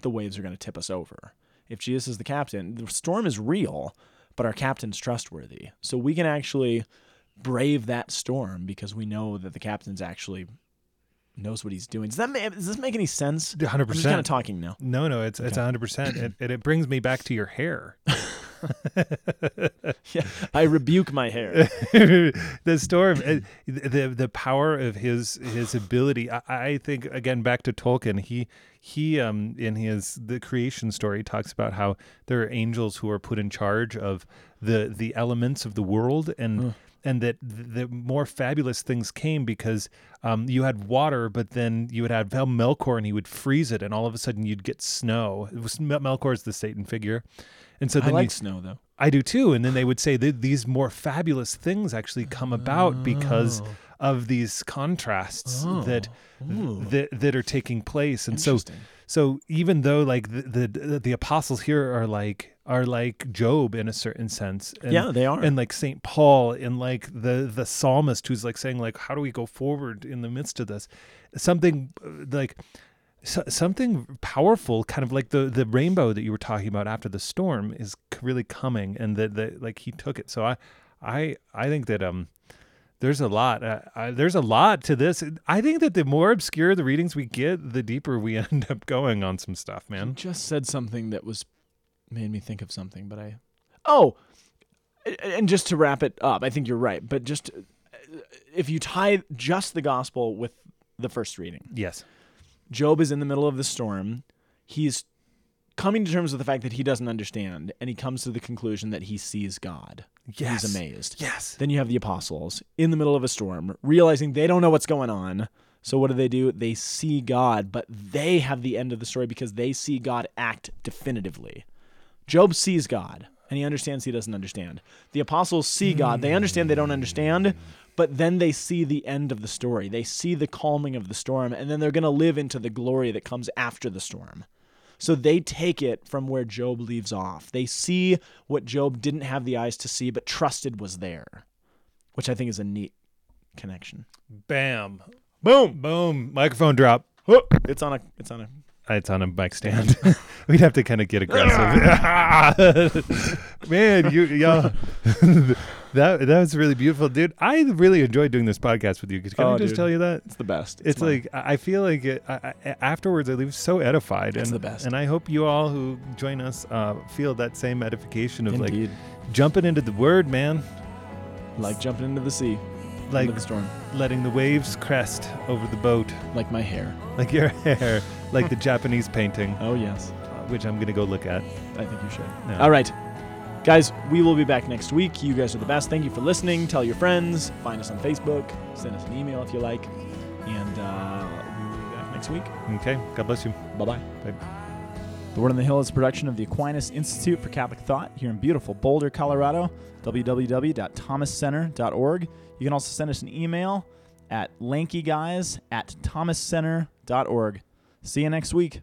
[0.02, 1.32] the waves are going to tip us over.
[1.68, 3.94] If Jesus is the captain, the storm is real,
[4.36, 5.70] but our captain's trustworthy.
[5.80, 6.84] So we can actually
[7.36, 10.46] brave that storm because we know that the captain's actually
[11.36, 12.08] knows what he's doing.
[12.08, 13.52] Does that ma- does this make any sense?
[13.52, 13.88] Hundred percent.
[13.88, 14.76] I'm just kind of talking now.
[14.80, 17.96] No, no, it's it's hundred percent, and it brings me back to your hair.
[20.12, 21.68] Yeah, I rebuke my hair.
[21.92, 26.30] the storm, uh, the the power of his his ability.
[26.30, 28.20] I, I think again back to Tolkien.
[28.20, 28.46] He
[28.80, 31.96] he um in his the creation story talks about how
[32.26, 34.26] there are angels who are put in charge of
[34.60, 36.74] the the elements of the world and.
[37.06, 39.88] And that the more fabulous things came because
[40.24, 43.80] um, you had water, but then you would have Melkor, and he would freeze it,
[43.80, 45.48] and all of a sudden you'd get snow.
[45.52, 47.22] It was Melkor is the Satan figure,
[47.80, 48.78] and so I then like you, snow though.
[48.98, 49.52] I do too.
[49.52, 53.62] And then they would say that these more fabulous things actually come about because
[54.00, 56.08] of these contrasts that,
[56.40, 58.26] that that are taking place.
[58.28, 58.58] And so
[59.06, 63.88] so even though like the, the the apostles here are like are like Job in
[63.88, 64.74] a certain sense.
[64.82, 65.40] And, Yeah, they are.
[65.40, 69.20] And like Saint Paul and like the the psalmist who's like saying like how do
[69.20, 70.88] we go forward in the midst of this?
[71.36, 72.56] Something uh, like
[73.22, 77.08] so, something powerful, kind of like the the rainbow that you were talking about after
[77.08, 80.30] the storm, is really coming, and that that like he took it.
[80.30, 80.56] So I,
[81.02, 82.28] I I think that um,
[83.00, 83.62] there's a lot.
[83.64, 85.22] Uh, I, there's a lot to this.
[85.46, 88.86] I think that the more obscure the readings we get, the deeper we end up
[88.86, 90.14] going on some stuff, You man.
[90.14, 91.44] just said something that was
[92.10, 93.36] made me think of something, but I
[93.84, 94.16] oh,
[95.22, 97.06] and just to wrap it up, I think you're right.
[97.06, 98.18] But just uh,
[98.54, 100.52] if you tie just the gospel with
[100.98, 102.04] the first reading, Yes.
[102.70, 104.24] Job is in the middle of the storm.
[104.64, 105.04] He's
[105.76, 108.40] coming to terms with the fact that he doesn't understand, and he comes to the
[108.40, 110.04] conclusion that he sees God.
[110.34, 110.62] Yes.
[110.62, 111.16] He's amazed.
[111.20, 111.54] Yes.
[111.54, 114.70] Then you have the apostles in the middle of a storm, realizing they don't know
[114.70, 115.48] what's going on.
[115.82, 116.50] So what do they do?
[116.50, 120.26] They see God, but they have the end of the story because they see God
[120.36, 121.64] act definitively.
[122.26, 124.80] Job sees God and he understands he doesn't understand.
[125.12, 127.54] The apostles see God, they understand they don't understand,
[127.94, 129.88] but then they see the end of the story.
[129.88, 132.70] They see the calming of the storm, and then they're going to live into the
[132.70, 134.44] glory that comes after the storm.
[134.98, 137.50] So they take it from where Job leaves off.
[137.52, 141.46] They see what Job didn't have the eyes to see, but trusted was there,
[142.14, 142.92] which I think is a neat
[143.56, 144.06] connection.
[144.48, 145.02] Bam.
[145.42, 145.80] Boom!
[145.80, 146.32] Boom.
[146.32, 147.06] Microphone drop.
[147.68, 148.00] It's on a.
[148.18, 148.48] It's on a.
[148.88, 149.96] It's on a mic stand.
[150.48, 151.58] We'd have to kind of get aggressive.
[153.68, 154.70] Man, you yeah.
[155.04, 157.32] that that was really beautiful, dude.
[157.40, 159.20] I really enjoyed doing this podcast with you.
[159.20, 159.76] Can Oh, I just dude.
[159.76, 160.22] tell you that?
[160.26, 160.82] It's the best.
[160.84, 161.10] It's, mine.
[161.10, 164.36] like I I feel like it, I, I, afterwards I leave so edified.
[164.36, 164.86] It's and, the best.
[164.86, 168.88] And I hope you all who join us uh, feel that same edification of indeed
[168.90, 170.62] like jumping into the word, man.
[171.58, 172.56] like jumping into the sea,
[173.10, 176.94] Like into the storm, letting the waves crest over the boat, like my hair.
[177.16, 178.02] like your hair,
[178.32, 181.42] like the Japanese painting, Oh yes, uh, which I'm gonna go look at.
[181.76, 182.24] I think you should.
[182.48, 182.58] Yeah.
[182.60, 182.90] All right.
[183.64, 185.22] Guys, we will be back next week.
[185.24, 185.90] You guys are the best.
[185.90, 186.68] Thank you for listening.
[186.68, 187.50] Tell your friends.
[187.64, 188.48] Find us on Facebook.
[188.76, 189.84] Send us an email if you like.
[190.46, 191.26] And uh,
[191.58, 192.44] we will be back next week.
[192.80, 193.52] Okay, God bless you.
[193.76, 193.98] Bye bye.
[195.34, 198.10] The Word on the Hill is a production of the Aquinas Institute for Catholic Thought
[198.14, 199.68] here in beautiful Boulder, Colorado.
[200.02, 202.28] www.thomascenter.org.
[202.58, 203.84] You can also send us an email
[204.30, 207.60] at lankyguys at thomascenter.org.
[208.02, 208.80] See you next week.